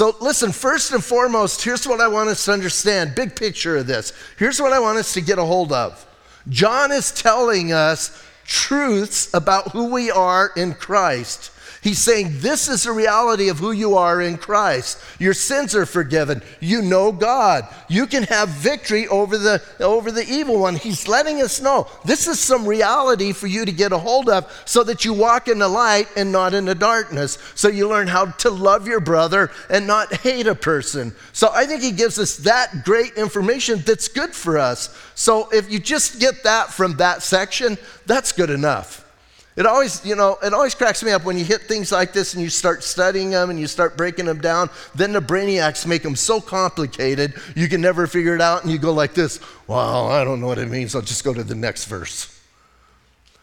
So, 0.00 0.16
listen, 0.18 0.50
first 0.50 0.92
and 0.92 1.04
foremost, 1.04 1.62
here's 1.62 1.86
what 1.86 2.00
I 2.00 2.08
want 2.08 2.30
us 2.30 2.46
to 2.46 2.52
understand 2.52 3.14
big 3.14 3.36
picture 3.36 3.76
of 3.76 3.86
this. 3.86 4.14
Here's 4.38 4.58
what 4.58 4.72
I 4.72 4.78
want 4.78 4.96
us 4.96 5.12
to 5.12 5.20
get 5.20 5.38
a 5.38 5.44
hold 5.44 5.72
of. 5.72 6.06
John 6.48 6.90
is 6.90 7.12
telling 7.12 7.74
us 7.74 8.24
truths 8.46 9.28
about 9.34 9.72
who 9.72 9.92
we 9.92 10.10
are 10.10 10.52
in 10.56 10.72
Christ. 10.72 11.50
He's 11.82 11.98
saying 11.98 12.40
this 12.40 12.68
is 12.68 12.82
the 12.82 12.92
reality 12.92 13.48
of 13.48 13.58
who 13.58 13.72
you 13.72 13.96
are 13.96 14.20
in 14.20 14.36
Christ. 14.36 15.02
Your 15.18 15.32
sins 15.32 15.74
are 15.74 15.86
forgiven. 15.86 16.42
You 16.60 16.82
know 16.82 17.10
God. 17.10 17.66
You 17.88 18.06
can 18.06 18.24
have 18.24 18.50
victory 18.50 19.08
over 19.08 19.38
the, 19.38 19.62
over 19.80 20.12
the 20.12 20.26
evil 20.28 20.58
one. 20.58 20.76
He's 20.76 21.08
letting 21.08 21.40
us 21.40 21.58
know 21.58 21.88
this 22.04 22.26
is 22.26 22.38
some 22.38 22.66
reality 22.66 23.32
for 23.32 23.46
you 23.46 23.64
to 23.64 23.72
get 23.72 23.92
a 23.92 23.98
hold 23.98 24.28
of 24.28 24.50
so 24.66 24.84
that 24.84 25.06
you 25.06 25.14
walk 25.14 25.48
in 25.48 25.58
the 25.58 25.68
light 25.68 26.08
and 26.16 26.30
not 26.30 26.52
in 26.52 26.66
the 26.66 26.74
darkness. 26.74 27.38
So 27.54 27.68
you 27.68 27.88
learn 27.88 28.08
how 28.08 28.26
to 28.26 28.50
love 28.50 28.86
your 28.86 29.00
brother 29.00 29.50
and 29.70 29.86
not 29.86 30.12
hate 30.16 30.46
a 30.46 30.54
person. 30.54 31.14
So 31.32 31.48
I 31.50 31.64
think 31.64 31.80
he 31.80 31.92
gives 31.92 32.18
us 32.18 32.36
that 32.38 32.84
great 32.84 33.14
information 33.14 33.78
that's 33.86 34.08
good 34.08 34.34
for 34.34 34.58
us. 34.58 34.94
So 35.14 35.48
if 35.50 35.72
you 35.72 35.78
just 35.78 36.20
get 36.20 36.42
that 36.42 36.68
from 36.68 36.98
that 36.98 37.22
section, 37.22 37.78
that's 38.04 38.32
good 38.32 38.50
enough. 38.50 39.06
It 39.56 39.66
always, 39.66 40.04
you 40.06 40.14
know, 40.14 40.38
it 40.42 40.54
always 40.54 40.74
cracks 40.74 41.02
me 41.02 41.10
up 41.10 41.24
when 41.24 41.36
you 41.36 41.44
hit 41.44 41.62
things 41.62 41.90
like 41.90 42.12
this 42.12 42.34
and 42.34 42.42
you 42.42 42.48
start 42.48 42.84
studying 42.84 43.30
them 43.30 43.50
and 43.50 43.58
you 43.58 43.66
start 43.66 43.96
breaking 43.96 44.26
them 44.26 44.40
down. 44.40 44.70
Then 44.94 45.12
the 45.12 45.20
brainiacs 45.20 45.86
make 45.86 46.02
them 46.02 46.14
so 46.14 46.40
complicated 46.40 47.34
you 47.56 47.68
can 47.68 47.80
never 47.80 48.06
figure 48.06 48.34
it 48.34 48.40
out, 48.40 48.62
and 48.62 48.70
you 48.70 48.78
go 48.78 48.92
like 48.92 49.12
this. 49.12 49.40
Well, 49.66 50.08
I 50.08 50.24
don't 50.24 50.40
know 50.40 50.46
what 50.46 50.58
it 50.58 50.68
means. 50.68 50.94
I'll 50.94 51.02
just 51.02 51.24
go 51.24 51.34
to 51.34 51.42
the 51.42 51.54
next 51.54 51.86
verse. 51.86 52.40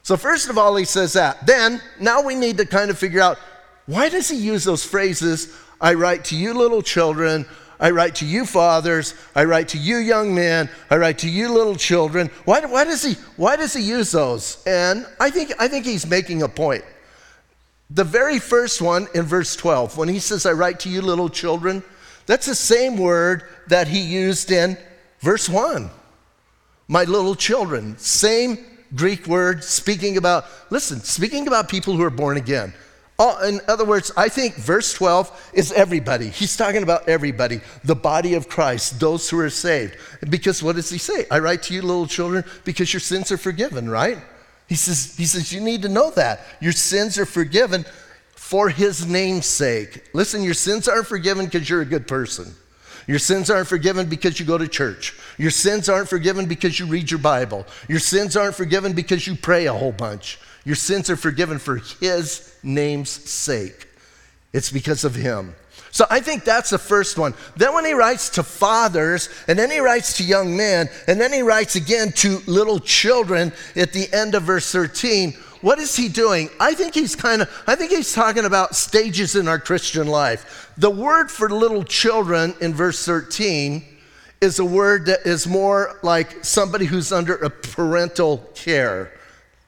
So 0.04 0.16
first 0.16 0.50
of 0.50 0.58
all, 0.58 0.76
he 0.78 0.86
says 0.86 1.14
that. 1.14 1.46
Then 1.46 1.82
now 2.00 2.22
we 2.22 2.34
need 2.34 2.58
to 2.60 2.66
kind 2.66 2.90
of 2.90 2.98
figure 2.98 3.22
out 3.22 3.38
why 3.86 4.08
does 4.08 4.30
he 4.30 4.38
use 4.38 4.64
those 4.64 4.86
phrases? 4.86 5.54
I 5.82 5.94
write 5.94 6.26
to 6.26 6.38
you, 6.38 6.54
little 6.54 6.82
children. 6.82 7.46
I 7.80 7.92
write 7.92 8.16
to 8.16 8.26
you, 8.26 8.46
fathers. 8.46 9.14
I 9.36 9.44
write 9.44 9.68
to 9.70 9.78
you, 9.78 9.98
young 9.98 10.34
men. 10.34 10.70
I 10.90 10.98
write 10.98 11.20
to 11.20 11.30
you, 11.30 11.52
little 11.52 11.76
children. 11.76 12.30
Why, 12.46 12.62
why, 12.62 12.84
does, 12.86 13.04
he, 13.04 13.14
why 13.36 13.56
does 13.56 13.74
he 13.74 13.84
use 13.84 14.12
those? 14.12 14.64
And 14.66 15.06
I 15.20 15.30
think, 15.30 15.54
I 15.60 15.68
think 15.68 15.86
he's 15.86 16.08
making 16.08 16.42
a 16.42 16.50
point. 16.50 16.84
The 17.90 18.04
very 18.04 18.40
first 18.40 18.82
one 18.82 19.08
in 19.14 19.24
verse 19.24 19.56
12, 19.56 19.98
when 19.98 20.10
he 20.10 20.20
says, 20.20 20.46
I 20.46 20.54
write 20.54 20.80
to 20.82 20.90
you, 20.90 21.02
little 21.02 21.30
children, 21.30 21.84
that's 22.26 22.46
the 22.46 22.56
same 22.56 22.98
word 22.98 23.44
that 23.68 23.88
he 23.88 24.00
used 24.00 24.52
in 24.52 24.78
verse 25.20 25.48
1. 25.48 25.90
My 26.88 27.04
little 27.04 27.36
children. 27.36 27.98
Same 27.98 28.58
Greek 28.96 29.28
word 29.28 29.64
speaking 29.64 30.18
about, 30.18 30.46
listen, 30.70 31.00
speaking 31.00 31.48
about 31.48 31.70
people 31.70 31.96
who 31.96 32.04
are 32.04 32.10
born 32.10 32.38
again. 32.38 32.74
Oh, 33.20 33.48
in 33.48 33.62
other 33.68 33.84
words, 33.84 34.12
I 34.16 34.30
think 34.30 34.56
verse 34.56 34.94
12 34.94 35.52
is 35.54 35.72
everybody. 35.72 36.30
He's 36.30 36.56
talking 36.56 36.84
about 36.84 37.10
everybody, 37.10 37.62
the 37.84 37.96
body 37.96 38.36
of 38.36 38.48
Christ, 38.48 39.00
those 39.00 39.28
who 39.28 39.40
are 39.40 39.50
saved. 39.50 39.98
Because 40.30 40.62
what 40.62 40.76
does 40.76 40.90
he 40.90 41.00
say? 41.00 41.26
I 41.32 41.40
write 41.40 41.64
to 41.64 41.74
you, 41.74 41.82
little 41.82 42.06
children, 42.06 42.44
because 42.64 42.94
your 42.94 43.00
sins 43.00 43.32
are 43.32 43.38
forgiven, 43.38 43.90
right? 43.90 44.20
He 44.68 44.76
says, 44.76 45.16
he 45.18 45.26
says, 45.26 45.52
you 45.52 45.62
need 45.62 45.82
to 45.82 45.90
know 45.90 46.12
that. 46.12 46.42
Your 46.62 46.74
sins 46.74 47.18
are 47.18 47.26
forgiven 47.26 47.86
for 48.36 48.70
his 48.70 49.08
name's 49.08 49.48
sake. 49.48 50.04
Listen, 50.14 50.44
your 50.44 50.54
sins 50.54 50.88
aren't 50.88 51.08
forgiven 51.08 51.46
because 51.46 51.68
you're 51.68 51.82
a 51.82 51.86
good 51.86 52.08
person. 52.08 52.54
Your 53.08 53.20
sins 53.20 53.50
aren't 53.50 53.68
forgiven 53.68 54.08
because 54.08 54.40
you 54.40 54.46
go 54.46 54.58
to 54.58 54.68
church. 54.68 55.18
Your 55.38 55.50
sins 55.50 55.90
aren't 55.90 56.10
forgiven 56.10 56.46
because 56.46 56.78
you 56.78 56.86
read 56.86 57.10
your 57.10 57.20
Bible. 57.20 57.66
Your 57.88 58.00
sins 58.00 58.38
aren't 58.38 58.56
forgiven 58.56 58.94
because 58.94 59.26
you 59.26 59.36
pray 59.36 59.66
a 59.66 59.74
whole 59.74 59.94
bunch. 59.94 60.40
Your 60.68 60.76
sins 60.76 61.10
are 61.10 61.16
forgiven 61.16 61.60
for 61.60 61.78
His 61.78 62.54
name's 62.62 63.10
sake. 63.10 63.88
It's 64.52 64.70
because 64.70 65.06
of 65.06 65.16
Him. 65.16 65.56
So 65.92 66.06
I 66.10 66.20
think 66.20 66.44
that's 66.44 66.72
the 66.72 66.78
first 66.78 67.18
one. 67.18 67.34
Then 67.56 67.74
when 67.74 67.86
he 67.86 67.94
writes 67.94 68.30
to 68.32 68.44
fathers, 68.44 69.30
and 69.48 69.58
then 69.58 69.72
he 69.72 69.80
writes 69.80 70.18
to 70.18 70.26
young 70.26 70.58
men, 70.58 70.90
and 71.08 71.22
then 71.22 71.32
he 71.32 71.42
writes 71.42 71.78
again 71.78 72.12
to 72.18 72.40
little 72.48 72.80
children 72.80 73.54
at 73.78 73.94
the 73.94 74.12
end 74.14 74.36
of 74.36 74.44
verse 74.44 74.70
13, 74.70 75.32
what 75.62 75.80
is 75.80 75.96
he 75.96 76.10
doing? 76.10 76.50
I 76.60 76.74
think 76.74 76.94
he's 76.94 77.16
kind 77.16 77.44
of, 77.44 77.64
I 77.66 77.76
think 77.76 77.92
he's 77.92 78.14
talking 78.14 78.44
about 78.44 78.76
stages 78.76 79.38
in 79.38 79.48
our 79.48 79.60
Christian 79.60 80.08
life. 80.08 80.74
The 80.78 80.92
word 80.92 81.32
for 81.32 81.50
little 81.50 81.86
children 81.86 82.54
in 82.60 82.74
verse 82.74 83.06
13 83.06 83.86
is 84.42 84.60
a 84.60 84.66
word 84.66 85.06
that 85.06 85.26
is 85.26 85.48
more 85.48 85.98
like 86.04 86.44
somebody 86.44 86.86
who's 86.86 87.14
under 87.14 87.36
a 87.36 87.50
parental 87.50 88.40
care. 88.54 89.14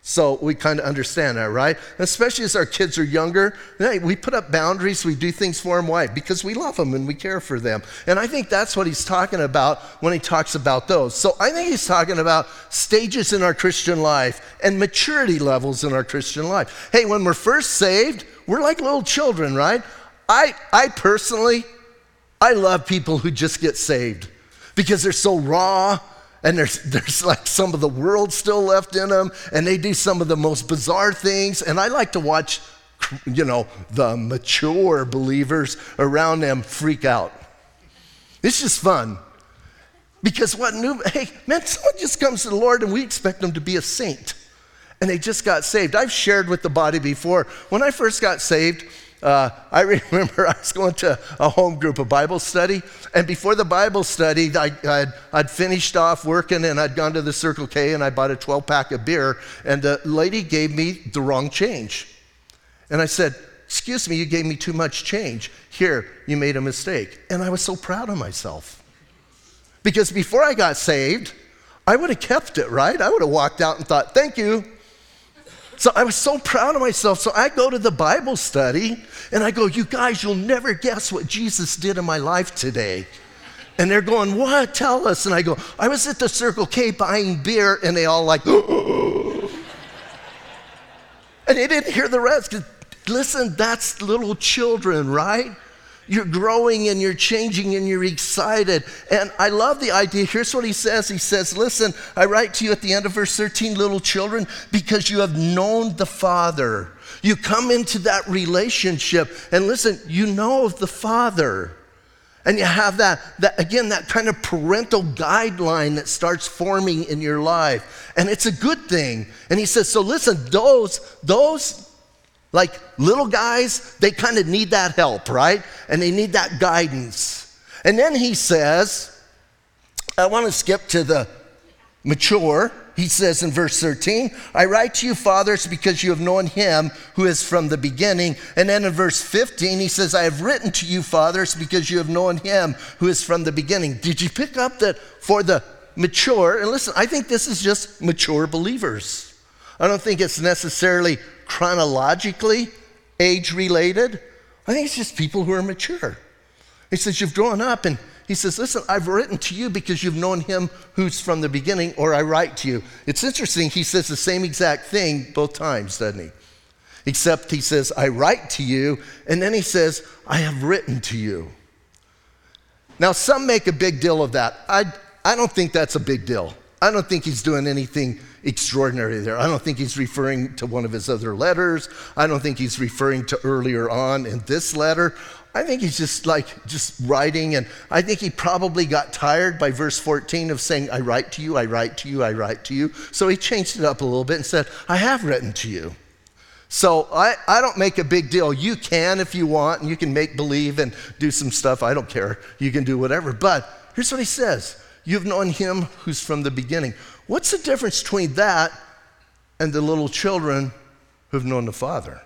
So 0.09 0.39
we 0.41 0.55
kind 0.55 0.79
of 0.79 0.87
understand 0.87 1.37
that, 1.37 1.51
right? 1.51 1.77
Especially 1.99 2.43
as 2.43 2.55
our 2.55 2.65
kids 2.65 2.97
are 2.97 3.03
younger, 3.03 3.55
we 4.01 4.15
put 4.15 4.33
up 4.33 4.51
boundaries, 4.51 5.05
we 5.05 5.13
do 5.13 5.31
things 5.31 5.59
for 5.59 5.77
them. 5.77 5.87
Why? 5.87 6.07
Because 6.07 6.43
we 6.43 6.55
love 6.55 6.77
them 6.77 6.95
and 6.95 7.07
we 7.07 7.13
care 7.13 7.39
for 7.39 7.59
them. 7.59 7.83
And 8.07 8.17
I 8.17 8.25
think 8.25 8.49
that's 8.49 8.75
what 8.75 8.87
he's 8.87 9.05
talking 9.05 9.39
about 9.39 9.77
when 10.01 10.11
he 10.11 10.17
talks 10.17 10.55
about 10.55 10.87
those. 10.87 11.13
So 11.13 11.35
I 11.39 11.51
think 11.51 11.69
he's 11.69 11.85
talking 11.85 12.17
about 12.17 12.47
stages 12.73 13.33
in 13.33 13.43
our 13.43 13.53
Christian 13.53 14.01
life 14.01 14.57
and 14.63 14.79
maturity 14.79 15.37
levels 15.37 15.83
in 15.83 15.93
our 15.93 16.03
Christian 16.03 16.49
life. 16.49 16.89
Hey, 16.91 17.05
when 17.05 17.23
we're 17.23 17.35
first 17.35 17.73
saved, 17.73 18.25
we're 18.47 18.63
like 18.63 18.81
little 18.81 19.03
children, 19.03 19.53
right? 19.53 19.83
I, 20.27 20.55
I 20.73 20.87
personally, 20.87 21.65
I 22.41 22.53
love 22.53 22.87
people 22.87 23.19
who 23.19 23.29
just 23.29 23.61
get 23.61 23.77
saved 23.77 24.27
because 24.73 25.03
they're 25.03 25.11
so 25.11 25.37
raw 25.37 25.99
and 26.43 26.57
there's, 26.57 26.81
there's 26.85 27.23
like 27.23 27.47
some 27.47 27.73
of 27.73 27.81
the 27.81 27.89
world 27.89 28.33
still 28.33 28.61
left 28.61 28.95
in 28.95 29.09
them, 29.09 29.31
and 29.51 29.65
they 29.65 29.77
do 29.77 29.93
some 29.93 30.21
of 30.21 30.27
the 30.27 30.37
most 30.37 30.67
bizarre 30.67 31.13
things. 31.13 31.61
And 31.61 31.79
I 31.79 31.87
like 31.87 32.13
to 32.13 32.19
watch, 32.19 32.61
you 33.25 33.45
know, 33.45 33.67
the 33.91 34.15
mature 34.17 35.05
believers 35.05 35.77
around 35.97 36.41
them 36.41 36.61
freak 36.61 37.05
out. 37.05 37.33
It's 38.41 38.61
just 38.61 38.81
fun. 38.81 39.17
Because 40.21 40.55
what 40.55 40.73
new, 40.73 41.01
hey, 41.07 41.29
man, 41.47 41.65
someone 41.65 41.93
just 41.97 42.19
comes 42.19 42.43
to 42.43 42.49
the 42.49 42.55
Lord 42.55 42.83
and 42.83 42.91
we 42.91 43.03
expect 43.03 43.39
them 43.39 43.53
to 43.53 43.61
be 43.61 43.77
a 43.77 43.81
saint. 43.81 44.33
And 44.99 45.09
they 45.09 45.17
just 45.17 45.45
got 45.45 45.63
saved. 45.63 45.95
I've 45.95 46.11
shared 46.11 46.49
with 46.49 46.61
the 46.61 46.69
body 46.69 46.99
before. 46.99 47.45
When 47.69 47.81
I 47.81 47.91
first 47.91 48.21
got 48.21 48.41
saved, 48.41 48.85
uh, 49.21 49.49
I 49.71 49.81
remember 50.11 50.47
I 50.47 50.57
was 50.57 50.71
going 50.71 50.93
to 50.95 51.19
a 51.39 51.49
home 51.49 51.79
group, 51.79 51.99
a 51.99 52.05
Bible 52.05 52.39
study, 52.39 52.81
and 53.13 53.27
before 53.27 53.55
the 53.55 53.65
Bible 53.65 54.03
study, 54.03 54.55
I, 54.55 54.69
would 54.83 55.13
I'd 55.33 55.49
finished 55.49 55.97
off 55.97 56.25
working 56.25 56.65
and 56.65 56.79
I'd 56.79 56.95
gone 56.95 57.13
to 57.13 57.21
the 57.21 57.33
Circle 57.33 57.67
K 57.67 57.93
and 57.93 58.03
I 58.03 58.09
bought 58.09 58.31
a 58.31 58.35
12 58.35 58.65
pack 58.65 58.91
of 58.91 59.05
beer, 59.05 59.37
and 59.65 59.81
the 59.81 59.99
lady 60.05 60.43
gave 60.43 60.73
me 60.73 60.91
the 60.91 61.21
wrong 61.21 61.49
change. 61.49 62.15
And 62.89 63.01
I 63.01 63.05
said, 63.05 63.35
Excuse 63.65 64.09
me, 64.09 64.15
you 64.15 64.25
gave 64.25 64.47
me 64.47 64.55
too 64.55 64.73
much 64.73 65.03
change. 65.03 65.51
Here, 65.69 66.07
you 66.25 66.37
made 66.37 66.57
a 66.57 66.61
mistake. 66.61 67.19
And 67.29 67.43
I 67.43 67.51
was 67.51 67.61
so 67.61 67.75
proud 67.75 68.09
of 68.09 68.17
myself. 68.17 68.83
Because 69.83 70.11
before 70.11 70.43
I 70.43 70.55
got 70.55 70.75
saved, 70.75 71.33
I 71.85 71.95
would 71.95 72.09
have 72.09 72.19
kept 72.19 72.57
it, 72.57 72.67
right? 72.71 72.99
I 72.99 73.09
would 73.09 73.21
have 73.21 73.29
walked 73.29 73.61
out 73.61 73.77
and 73.77 73.87
thought, 73.87 74.15
Thank 74.15 74.37
you. 74.37 74.65
So 75.79 75.91
I 75.95 76.03
was 76.03 76.15
so 76.15 76.37
proud 76.37 76.75
of 76.75 76.81
myself. 76.81 77.19
So 77.19 77.31
I 77.33 77.47
go 77.47 77.69
to 77.69 77.79
the 77.79 77.89
Bible 77.89 78.35
study 78.35 79.01
and 79.31 79.41
I 79.41 79.51
go, 79.51 79.65
You 79.65 79.85
guys, 79.85 80.21
you'll 80.21 80.35
never 80.35 80.73
guess 80.73 81.09
what 81.09 81.25
Jesus 81.25 81.77
did 81.77 81.97
in 81.97 82.03
my 82.03 82.17
life 82.17 82.53
today. 82.53 83.07
And 83.77 83.89
they're 83.89 84.01
going, 84.01 84.35
What? 84.35 84.75
Tell 84.75 85.07
us. 85.07 85.25
And 85.25 85.33
I 85.33 85.41
go, 85.41 85.57
I 85.79 85.87
was 85.87 86.05
at 86.05 86.19
the 86.19 86.27
Circle 86.27 86.65
K 86.65 86.91
buying 86.91 87.41
beer, 87.41 87.79
and 87.81 87.95
they 87.95 88.07
all 88.07 88.25
like, 88.25 88.45
and 88.45 88.57
they 91.47 91.65
didn't 91.65 91.93
hear 91.93 92.09
the 92.09 92.19
rest. 92.19 92.53
Listen, 93.07 93.55
that's 93.55 94.01
little 94.01 94.35
children, 94.35 95.09
right? 95.09 95.55
You're 96.09 96.25
growing 96.25 96.89
and 96.89 96.99
you're 96.99 97.13
changing 97.13 97.75
and 97.75 97.87
you're 97.87 98.03
excited. 98.03 98.83
And 99.11 99.31
I 99.37 99.49
love 99.49 99.79
the 99.79 99.91
idea. 99.91 100.25
Here's 100.25 100.53
what 100.55 100.65
he 100.65 100.73
says 100.73 101.07
He 101.07 101.19
says, 101.19 101.55
Listen, 101.55 101.93
I 102.15 102.25
write 102.25 102.55
to 102.55 102.65
you 102.65 102.71
at 102.71 102.81
the 102.81 102.93
end 102.93 103.05
of 103.05 103.13
verse 103.13 103.37
13, 103.37 103.75
little 103.75 103.99
children, 103.99 104.47
because 104.71 105.09
you 105.09 105.19
have 105.19 105.37
known 105.37 105.95
the 105.95 106.07
Father. 106.07 106.91
You 107.21 107.35
come 107.35 107.69
into 107.69 107.99
that 107.99 108.27
relationship, 108.27 109.29
and 109.51 109.67
listen, 109.67 109.99
you 110.07 110.25
know 110.25 110.65
of 110.65 110.79
the 110.79 110.87
Father. 110.87 111.75
And 112.45 112.57
you 112.57 112.65
have 112.65 112.97
that, 112.97 113.19
that, 113.39 113.59
again, 113.59 113.89
that 113.89 114.07
kind 114.07 114.29
of 114.29 114.41
parental 114.41 115.03
guideline 115.03 115.95
that 115.95 116.07
starts 116.07 116.47
forming 116.47 117.03
in 117.03 117.21
your 117.21 117.39
life. 117.39 118.13
And 118.15 118.29
it's 118.29 118.45
a 118.45 118.51
good 118.51 118.79
thing. 118.85 119.27
And 119.49 119.59
he 119.59 119.65
says, 119.65 119.89
so 119.89 120.01
listen, 120.01 120.45
those, 120.49 121.17
those 121.21 121.88
like 122.51 122.79
little 122.97 123.27
guys, 123.27 123.95
they 123.97 124.11
kind 124.11 124.37
of 124.37 124.47
need 124.47 124.71
that 124.71 124.95
help, 124.95 125.29
right? 125.29 125.63
And 125.87 126.01
they 126.01 126.11
need 126.11 126.33
that 126.33 126.59
guidance. 126.59 127.59
And 127.85 127.97
then 127.97 128.15
he 128.15 128.33
says, 128.33 129.21
I 130.17 130.25
want 130.25 130.45
to 130.47 130.51
skip 130.51 130.87
to 130.89 131.03
the 131.03 131.27
mature. 132.03 132.71
He 132.95 133.07
says 133.07 133.43
in 133.43 133.51
verse 133.51 133.79
13, 133.79 134.31
I 134.53 134.65
write 134.65 134.95
to 134.95 135.07
you, 135.07 135.15
fathers, 135.15 135.65
because 135.67 136.03
you 136.03 136.09
have 136.09 136.19
known 136.19 136.47
him 136.47 136.91
who 137.15 137.25
is 137.25 137.41
from 137.41 137.69
the 137.69 137.77
beginning. 137.77 138.35
And 138.57 138.67
then 138.67 138.83
in 138.83 138.91
verse 138.91 139.21
15, 139.21 139.79
he 139.79 139.87
says, 139.87 140.13
I 140.13 140.23
have 140.23 140.41
written 140.41 140.71
to 140.71 140.85
you, 140.85 141.01
fathers, 141.01 141.55
because 141.55 141.89
you 141.89 141.97
have 141.99 142.09
known 142.09 142.37
him 142.37 142.75
who 142.97 143.07
is 143.07 143.23
from 143.23 143.45
the 143.45 143.53
beginning. 143.53 143.95
Did 143.95 144.19
you 144.19 144.29
pick 144.29 144.57
up 144.57 144.79
that 144.79 144.97
for 144.97 145.43
the 145.43 145.63
mature? 145.95 146.59
And 146.59 146.71
listen, 146.71 146.93
I 146.97 147.05
think 147.05 147.29
this 147.29 147.47
is 147.47 147.61
just 147.61 148.01
mature 148.01 148.47
believers. 148.47 149.33
I 149.79 149.87
don't 149.87 150.01
think 150.01 150.19
it's 150.19 150.41
necessarily 150.41 151.19
chronologically 151.49 152.69
age 153.19 153.51
related. 153.53 154.21
I 154.67 154.73
think 154.73 154.85
it's 154.85 154.95
just 154.95 155.17
people 155.17 155.43
who 155.43 155.51
are 155.51 155.63
mature. 155.63 156.17
He 156.91 156.95
says, 156.95 157.19
You've 157.19 157.33
grown 157.33 157.59
up. 157.59 157.85
And 157.85 157.97
he 158.27 158.35
says, 158.35 158.59
Listen, 158.59 158.83
I've 158.87 159.07
written 159.07 159.37
to 159.39 159.55
you 159.55 159.69
because 159.69 160.03
you've 160.03 160.15
known 160.15 160.41
him 160.41 160.69
who's 160.93 161.19
from 161.19 161.41
the 161.41 161.49
beginning, 161.49 161.93
or 161.97 162.13
I 162.13 162.21
write 162.21 162.55
to 162.57 162.67
you. 162.67 162.83
It's 163.07 163.23
interesting. 163.23 163.69
He 163.69 163.83
says 163.83 164.07
the 164.07 164.15
same 164.15 164.45
exact 164.45 164.85
thing 164.85 165.31
both 165.33 165.53
times, 165.53 165.97
doesn't 165.97 166.23
he? 166.23 166.31
Except 167.07 167.49
he 167.49 167.61
says, 167.61 167.91
I 167.97 168.09
write 168.09 168.51
to 168.51 168.63
you. 168.63 168.99
And 169.27 169.41
then 169.41 169.53
he 169.53 169.61
says, 169.61 170.05
I 170.27 170.37
have 170.37 170.63
written 170.63 171.01
to 171.01 171.17
you. 171.17 171.49
Now, 172.99 173.13
some 173.13 173.47
make 173.47 173.65
a 173.65 173.73
big 173.73 173.99
deal 173.99 174.21
of 174.21 174.33
that. 174.33 174.59
I, 174.69 174.85
I 175.25 175.35
don't 175.35 175.51
think 175.51 175.71
that's 175.71 175.95
a 175.95 175.99
big 175.99 176.25
deal. 176.25 176.53
I 176.81 176.91
don't 176.91 177.07
think 177.07 177.23
he's 177.23 177.41
doing 177.41 177.65
anything 177.65 178.19
extraordinary 178.43 179.19
there. 179.19 179.37
I 179.37 179.47
don't 179.47 179.61
think 179.61 179.77
he's 179.77 179.97
referring 179.97 180.55
to 180.57 180.65
one 180.65 180.85
of 180.85 180.91
his 180.91 181.09
other 181.09 181.35
letters. 181.35 181.89
I 182.15 182.27
don't 182.27 182.39
think 182.39 182.57
he's 182.57 182.79
referring 182.79 183.25
to 183.27 183.39
earlier 183.43 183.89
on 183.89 184.25
in 184.25 184.39
this 184.47 184.75
letter. 184.75 185.15
I 185.53 185.63
think 185.63 185.81
he's 185.81 185.97
just 185.97 186.25
like 186.25 186.65
just 186.67 186.99
writing, 187.05 187.55
and 187.55 187.67
I 187.89 188.01
think 188.01 188.19
he 188.19 188.29
probably 188.29 188.85
got 188.85 189.13
tired 189.13 189.57
by 189.57 189.71
verse 189.71 189.97
14 189.97 190.51
of 190.51 190.61
saying, 190.61 190.91
I 190.91 190.99
write 190.99 191.31
to 191.33 191.41
you, 191.41 191.57
I 191.57 191.65
write 191.65 191.97
to 191.99 192.09
you, 192.09 192.23
I 192.23 192.33
write 192.33 192.63
to 192.65 192.75
you. 192.75 192.93
So 193.11 193.27
he 193.27 193.35
changed 193.35 193.79
it 193.79 193.83
up 193.83 194.01
a 194.01 194.05
little 194.05 194.23
bit 194.23 194.35
and 194.35 194.45
said, 194.45 194.67
I 194.87 194.97
have 194.97 195.23
written 195.23 195.51
to 195.53 195.69
you. 195.69 195.95
So 196.71 197.07
I, 197.11 197.33
I 197.47 197.61
don't 197.61 197.77
make 197.79 197.97
a 197.97 198.03
big 198.03 198.29
deal. 198.29 198.53
You 198.53 198.75
can 198.75 199.19
if 199.19 199.33
you 199.33 199.47
want, 199.47 199.81
and 199.81 199.89
you 199.89 199.97
can 199.97 200.13
make 200.13 200.37
believe 200.37 200.77
and 200.77 200.93
do 201.17 201.31
some 201.31 201.49
stuff. 201.49 201.81
I 201.81 201.95
don't 201.95 202.07
care. 202.07 202.39
You 202.59 202.71
can 202.71 202.83
do 202.83 202.99
whatever. 202.99 203.33
But 203.33 203.67
here's 203.95 204.11
what 204.11 204.19
he 204.19 204.25
says 204.25 204.79
You've 205.03 205.25
known 205.25 205.49
him 205.49 205.83
who's 206.03 206.23
from 206.23 206.43
the 206.43 206.51
beginning. 206.51 206.93
What's 207.29 207.51
the 207.51 207.59
difference 207.59 208.01
between 208.01 208.33
that 208.33 208.71
and 209.59 209.71
the 209.71 209.81
little 209.81 210.09
children 210.09 210.71
who've 211.29 211.45
known 211.45 211.65
the 211.65 211.71
Father? 211.71 212.23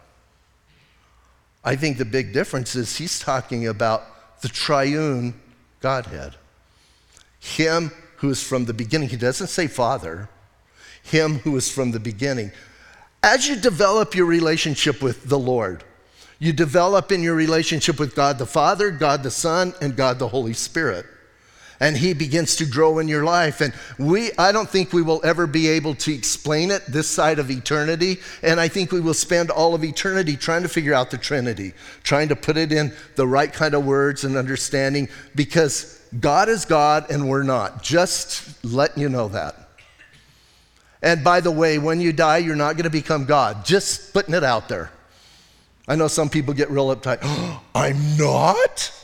I 1.62 1.76
think 1.76 1.98
the 1.98 2.06
big 2.06 2.32
difference 2.32 2.74
is 2.74 2.96
he's 2.96 3.20
talking 3.20 3.68
about 3.68 4.42
the 4.42 4.48
triune 4.48 5.34
Godhead. 5.82 6.36
Him 7.42 7.92
who 8.16 8.30
is 8.30 8.42
from 8.42 8.64
the 8.64 8.74
beginning. 8.74 9.10
He 9.10 9.18
doesn't 9.18 9.48
say 9.48 9.68
Father, 9.68 10.30
him 11.04 11.40
who 11.40 11.58
is 11.58 11.70
from 11.70 11.92
the 11.92 12.00
beginning. 12.00 12.54
As 13.22 13.46
you 13.46 13.58
develop 13.58 14.16
your 14.16 14.26
relationship 14.26 15.02
with 15.02 15.28
the 15.28 15.38
Lord, 15.38 15.84
you 16.40 16.54
develop 16.54 17.12
in 17.12 17.22
your 17.22 17.36
relationship 17.36 18.00
with 18.00 18.16
God 18.16 18.38
the 18.38 18.46
Father, 18.46 18.90
God 18.90 19.22
the 19.22 19.32
Son, 19.32 19.74
and 19.82 19.98
God 19.98 20.18
the 20.18 20.30
Holy 20.30 20.54
Spirit. 20.54 21.06
And 21.84 21.98
he 21.98 22.14
begins 22.14 22.56
to 22.56 22.66
grow 22.66 23.00
in 23.00 23.10
your 23.10 23.26
life. 23.26 23.60
And 23.60 23.74
we, 23.98 24.32
I 24.38 24.54
don't 24.54 24.70
think 24.70 24.94
we 24.94 25.02
will 25.02 25.20
ever 25.26 25.46
be 25.46 25.68
able 25.68 25.96
to 25.96 26.14
explain 26.14 26.72
it 26.72 26.82
this 26.88 27.10
side 27.10 27.40
of 27.40 27.52
eternity. 27.52 28.20
And 28.42 28.58
I 28.58 28.70
think 28.70 28.94
we 28.94 29.02
will 29.02 29.14
spend 29.14 29.52
all 29.52 29.76
of 29.76 29.84
eternity 29.84 30.38
trying 30.38 30.62
to 30.62 30.70
figure 30.70 30.94
out 30.94 31.12
the 31.12 31.18
Trinity, 31.18 31.74
trying 32.02 32.30
to 32.30 32.38
put 32.38 32.56
it 32.56 32.72
in 32.72 32.94
the 33.18 33.28
right 33.28 33.52
kind 33.52 33.74
of 33.74 33.86
words 33.86 34.24
and 34.24 34.38
understanding 34.38 35.10
because 35.36 36.02
God 36.22 36.48
is 36.48 36.64
God 36.64 37.12
and 37.12 37.28
we're 37.28 37.44
not. 37.44 37.84
Just 37.84 38.64
letting 38.64 39.02
you 39.04 39.10
know 39.10 39.28
that. 39.28 39.56
And 41.02 41.22
by 41.22 41.42
the 41.42 41.52
way, 41.52 41.80
when 41.80 42.00
you 42.00 42.14
die, 42.14 42.38
you're 42.38 42.56
not 42.56 42.78
going 42.78 42.86
to 42.86 42.90
become 42.90 43.26
God. 43.26 43.66
Just 43.66 44.14
putting 44.14 44.34
it 44.34 44.44
out 44.46 44.70
there. 44.70 44.90
I 45.86 45.98
know 45.98 46.08
some 46.08 46.30
people 46.30 46.54
get 46.54 46.72
real 46.72 46.96
uptight. 46.96 47.20
I'm 47.76 48.16
not? 48.16 49.03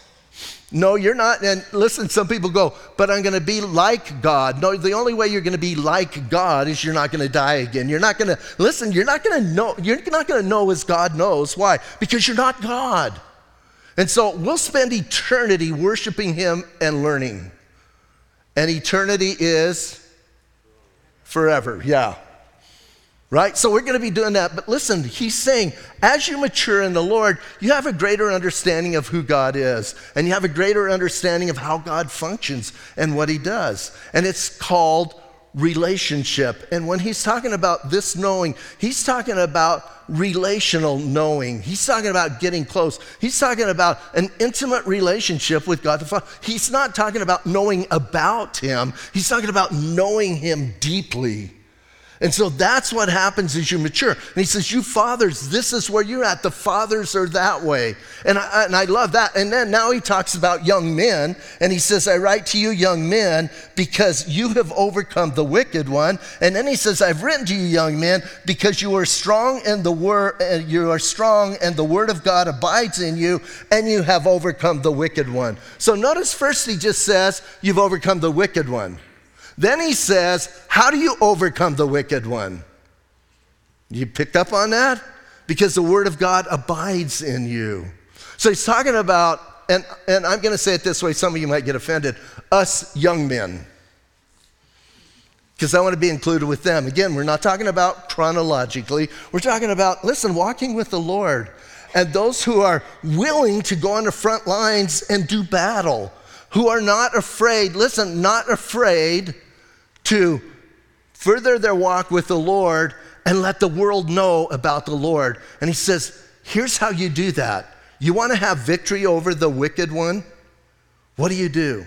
No, 0.71 0.95
you're 0.95 1.15
not. 1.15 1.43
And 1.43 1.65
listen, 1.73 2.09
some 2.09 2.27
people 2.27 2.49
go, 2.49 2.75
but 2.95 3.09
I'm 3.09 3.23
going 3.23 3.33
to 3.33 3.41
be 3.41 3.59
like 3.59 4.21
God. 4.21 4.61
No, 4.61 4.75
the 4.77 4.93
only 4.93 5.15
way 5.15 5.27
you're 5.27 5.41
going 5.41 5.53
to 5.53 5.57
be 5.57 5.75
like 5.75 6.29
God 6.29 6.67
is 6.67 6.83
you're 6.83 6.93
not 6.93 7.11
going 7.11 7.25
to 7.25 7.31
die 7.31 7.55
again. 7.55 7.89
You're 7.89 7.99
not 7.99 8.19
going 8.19 8.35
to, 8.35 8.39
listen, 8.59 8.91
you're 8.91 9.05
not 9.05 9.23
going 9.23 9.43
to 9.43 9.49
know, 9.49 9.75
you're 9.81 9.99
not 10.11 10.27
going 10.27 10.43
to 10.43 10.47
know 10.47 10.69
as 10.69 10.83
God 10.83 11.15
knows. 11.15 11.57
Why? 11.57 11.79
Because 11.99 12.27
you're 12.27 12.37
not 12.37 12.61
God. 12.61 13.19
And 13.97 14.09
so 14.09 14.35
we'll 14.35 14.57
spend 14.57 14.93
eternity 14.93 15.71
worshiping 15.71 16.35
Him 16.35 16.63
and 16.79 17.01
learning. 17.01 17.51
And 18.55 18.69
eternity 18.69 19.33
is 19.39 20.07
forever. 21.23 21.81
Yeah. 21.83 22.15
Right? 23.31 23.55
So 23.55 23.71
we're 23.71 23.81
going 23.81 23.93
to 23.93 23.99
be 23.99 24.09
doing 24.09 24.33
that. 24.33 24.55
But 24.55 24.67
listen, 24.67 25.03
he's 25.03 25.35
saying, 25.35 25.73
as 26.01 26.27
you 26.27 26.39
mature 26.39 26.81
in 26.81 26.93
the 26.93 27.03
Lord, 27.03 27.37
you 27.59 27.71
have 27.73 27.85
a 27.85 27.93
greater 27.93 28.31
understanding 28.31 28.95
of 28.95 29.07
who 29.07 29.21
God 29.21 29.55
is, 29.55 29.93
and 30.15 30.25
you 30.25 30.33
have 30.33 30.43
a 30.43 30.49
greater 30.49 30.89
understanding 30.89 31.51
of 31.51 31.57
how 31.57 31.77
God 31.77 32.09
functions 32.09 32.73
and 32.97 33.15
what 33.15 33.29
he 33.29 33.37
does. 33.37 33.95
And 34.13 34.25
it's 34.25 34.49
called 34.57 35.13
relationship. 35.53 36.67
And 36.71 36.87
when 36.87 36.97
he's 36.99 37.23
talking 37.23 37.53
about 37.53 37.91
this 37.91 38.15
knowing, 38.15 38.55
he's 38.79 39.03
talking 39.03 39.37
about 39.37 39.83
relational 40.07 40.97
knowing. 40.97 41.61
He's 41.61 41.85
talking 41.85 42.09
about 42.09 42.39
getting 42.39 42.65
close. 42.65 42.99
He's 43.21 43.39
talking 43.39 43.69
about 43.69 43.99
an 44.15 44.29
intimate 44.39 44.85
relationship 44.85 45.67
with 45.67 45.83
God 45.83 45.99
the 45.99 46.05
Father. 46.05 46.25
He's 46.41 46.71
not 46.71 46.95
talking 46.95 47.21
about 47.21 47.45
knowing 47.45 47.85
about 47.91 48.57
him, 48.57 48.93
he's 49.13 49.29
talking 49.29 49.49
about 49.49 49.71
knowing 49.71 50.35
him 50.35 50.73
deeply. 50.79 51.51
And 52.21 52.33
so 52.33 52.49
that's 52.49 52.91
what 52.91 53.07
happens 53.07 53.55
as 53.55 53.71
you 53.71 53.79
mature. 53.79 54.11
And 54.11 54.35
he 54.35 54.43
says, 54.43 54.71
You 54.71 54.83
fathers, 54.83 55.49
this 55.49 55.71
is 55.71 55.89
where 55.89 56.03
you're 56.03 56.25
at. 56.25 56.43
The 56.43 56.51
fathers 56.51 57.15
are 57.15 57.27
that 57.27 57.61
way. 57.63 57.95
And 58.25 58.37
I, 58.37 58.65
and 58.65 58.75
I 58.75 58.83
love 58.85 59.13
that. 59.13 59.37
And 59.37 59.53
then 59.53 59.71
now 59.71 59.91
he 59.91 60.01
talks 60.01 60.35
about 60.35 60.65
young 60.65 60.93
men. 60.93 61.37
And 61.61 61.71
he 61.71 61.79
says, 61.79 62.09
I 62.09 62.17
write 62.17 62.45
to 62.47 62.59
you, 62.59 62.71
young 62.71 63.07
men, 63.07 63.49
because 63.77 64.27
you 64.27 64.49
have 64.55 64.73
overcome 64.73 65.33
the 65.33 65.45
wicked 65.45 65.87
one. 65.87 66.19
And 66.41 66.53
then 66.53 66.67
he 66.67 66.75
says, 66.75 67.01
I've 67.01 67.23
written 67.23 67.45
to 67.45 67.55
you, 67.55 67.63
young 67.63 67.97
men, 67.97 68.21
because 68.45 68.81
you 68.81 68.95
are 68.95 69.05
strong 69.05 69.61
and 69.65 69.81
the 69.81 69.91
word 69.91 70.41
you 70.67 70.91
are 70.91 70.99
strong 70.99 71.55
and 71.61 71.75
the 71.75 71.85
word 71.85 72.09
of 72.09 72.23
God 72.23 72.49
abides 72.49 72.99
in 72.99 73.15
you, 73.15 73.41
and 73.71 73.87
you 73.87 74.01
have 74.01 74.27
overcome 74.27 74.81
the 74.81 74.91
wicked 74.91 75.31
one. 75.31 75.57
So 75.77 75.95
notice 75.95 76.33
first 76.33 76.67
he 76.67 76.75
just 76.75 77.05
says, 77.05 77.41
You've 77.61 77.79
overcome 77.79 78.19
the 78.19 78.31
wicked 78.31 78.67
one. 78.67 78.99
Then 79.59 79.81
he 79.81 79.91
says, 79.91 80.63
How 80.69 80.89
do 80.89 80.97
you 80.97 81.17
overcome 81.19 81.75
the 81.75 81.85
wicked 81.85 82.25
one? 82.25 82.63
You 83.89 84.05
picked 84.05 84.37
up 84.37 84.53
on 84.53 84.69
that? 84.69 85.03
Because 85.47 85.75
the 85.75 85.81
word 85.81 86.07
of 86.07 86.17
God 86.17 86.47
abides 86.49 87.21
in 87.21 87.45
you. 87.45 87.85
So 88.37 88.47
he's 88.47 88.63
talking 88.63 88.95
about, 88.95 89.41
and, 89.67 89.85
and 90.07 90.25
I'm 90.25 90.39
going 90.39 90.53
to 90.53 90.57
say 90.57 90.75
it 90.75 90.83
this 90.83 91.03
way, 91.03 91.11
some 91.11 91.35
of 91.35 91.41
you 91.41 91.47
might 91.47 91.65
get 91.65 91.75
offended, 91.75 92.15
us 92.53 92.95
young 92.95 93.27
men. 93.27 93.65
Because 95.55 95.75
I 95.75 95.81
want 95.81 95.93
to 95.93 95.99
be 95.99 96.09
included 96.09 96.45
with 96.45 96.63
them. 96.63 96.87
Again, 96.87 97.13
we're 97.13 97.23
not 97.23 97.41
talking 97.41 97.67
about 97.67 98.07
chronologically, 98.07 99.09
we're 99.33 99.41
talking 99.41 99.71
about, 99.71 100.05
listen, 100.05 100.35
walking 100.35 100.73
with 100.73 100.89
the 100.89 101.01
Lord. 101.01 101.49
And 101.93 102.13
those 102.13 102.41
who 102.41 102.61
are 102.61 102.81
willing 103.03 103.61
to 103.63 103.75
go 103.75 103.91
on 103.91 104.05
the 104.05 104.11
front 104.13 104.47
lines 104.47 105.01
and 105.09 105.27
do 105.27 105.43
battle, 105.43 106.13
who 106.51 106.69
are 106.69 106.79
not 106.79 107.13
afraid, 107.17 107.73
listen, 107.73 108.21
not 108.21 108.49
afraid 108.49 109.35
to 110.09 110.41
further 111.13 111.59
their 111.59 111.75
walk 111.75 112.09
with 112.09 112.27
the 112.27 112.37
Lord 112.37 112.95
and 113.27 113.43
let 113.43 113.59
the 113.59 113.67
world 113.67 114.09
know 114.09 114.47
about 114.47 114.85
the 114.87 114.95
Lord. 114.95 115.37
And 115.61 115.69
he 115.69 115.75
says, 115.75 116.25
Here's 116.43 116.77
how 116.77 116.89
you 116.89 117.09
do 117.09 117.31
that. 117.33 117.75
You 117.99 118.13
want 118.13 118.31
to 118.31 118.37
have 118.37 118.57
victory 118.59 119.05
over 119.05 119.35
the 119.35 119.49
wicked 119.49 119.91
one? 119.91 120.23
What 121.15 121.29
do 121.29 121.35
you 121.35 121.47
do? 121.47 121.85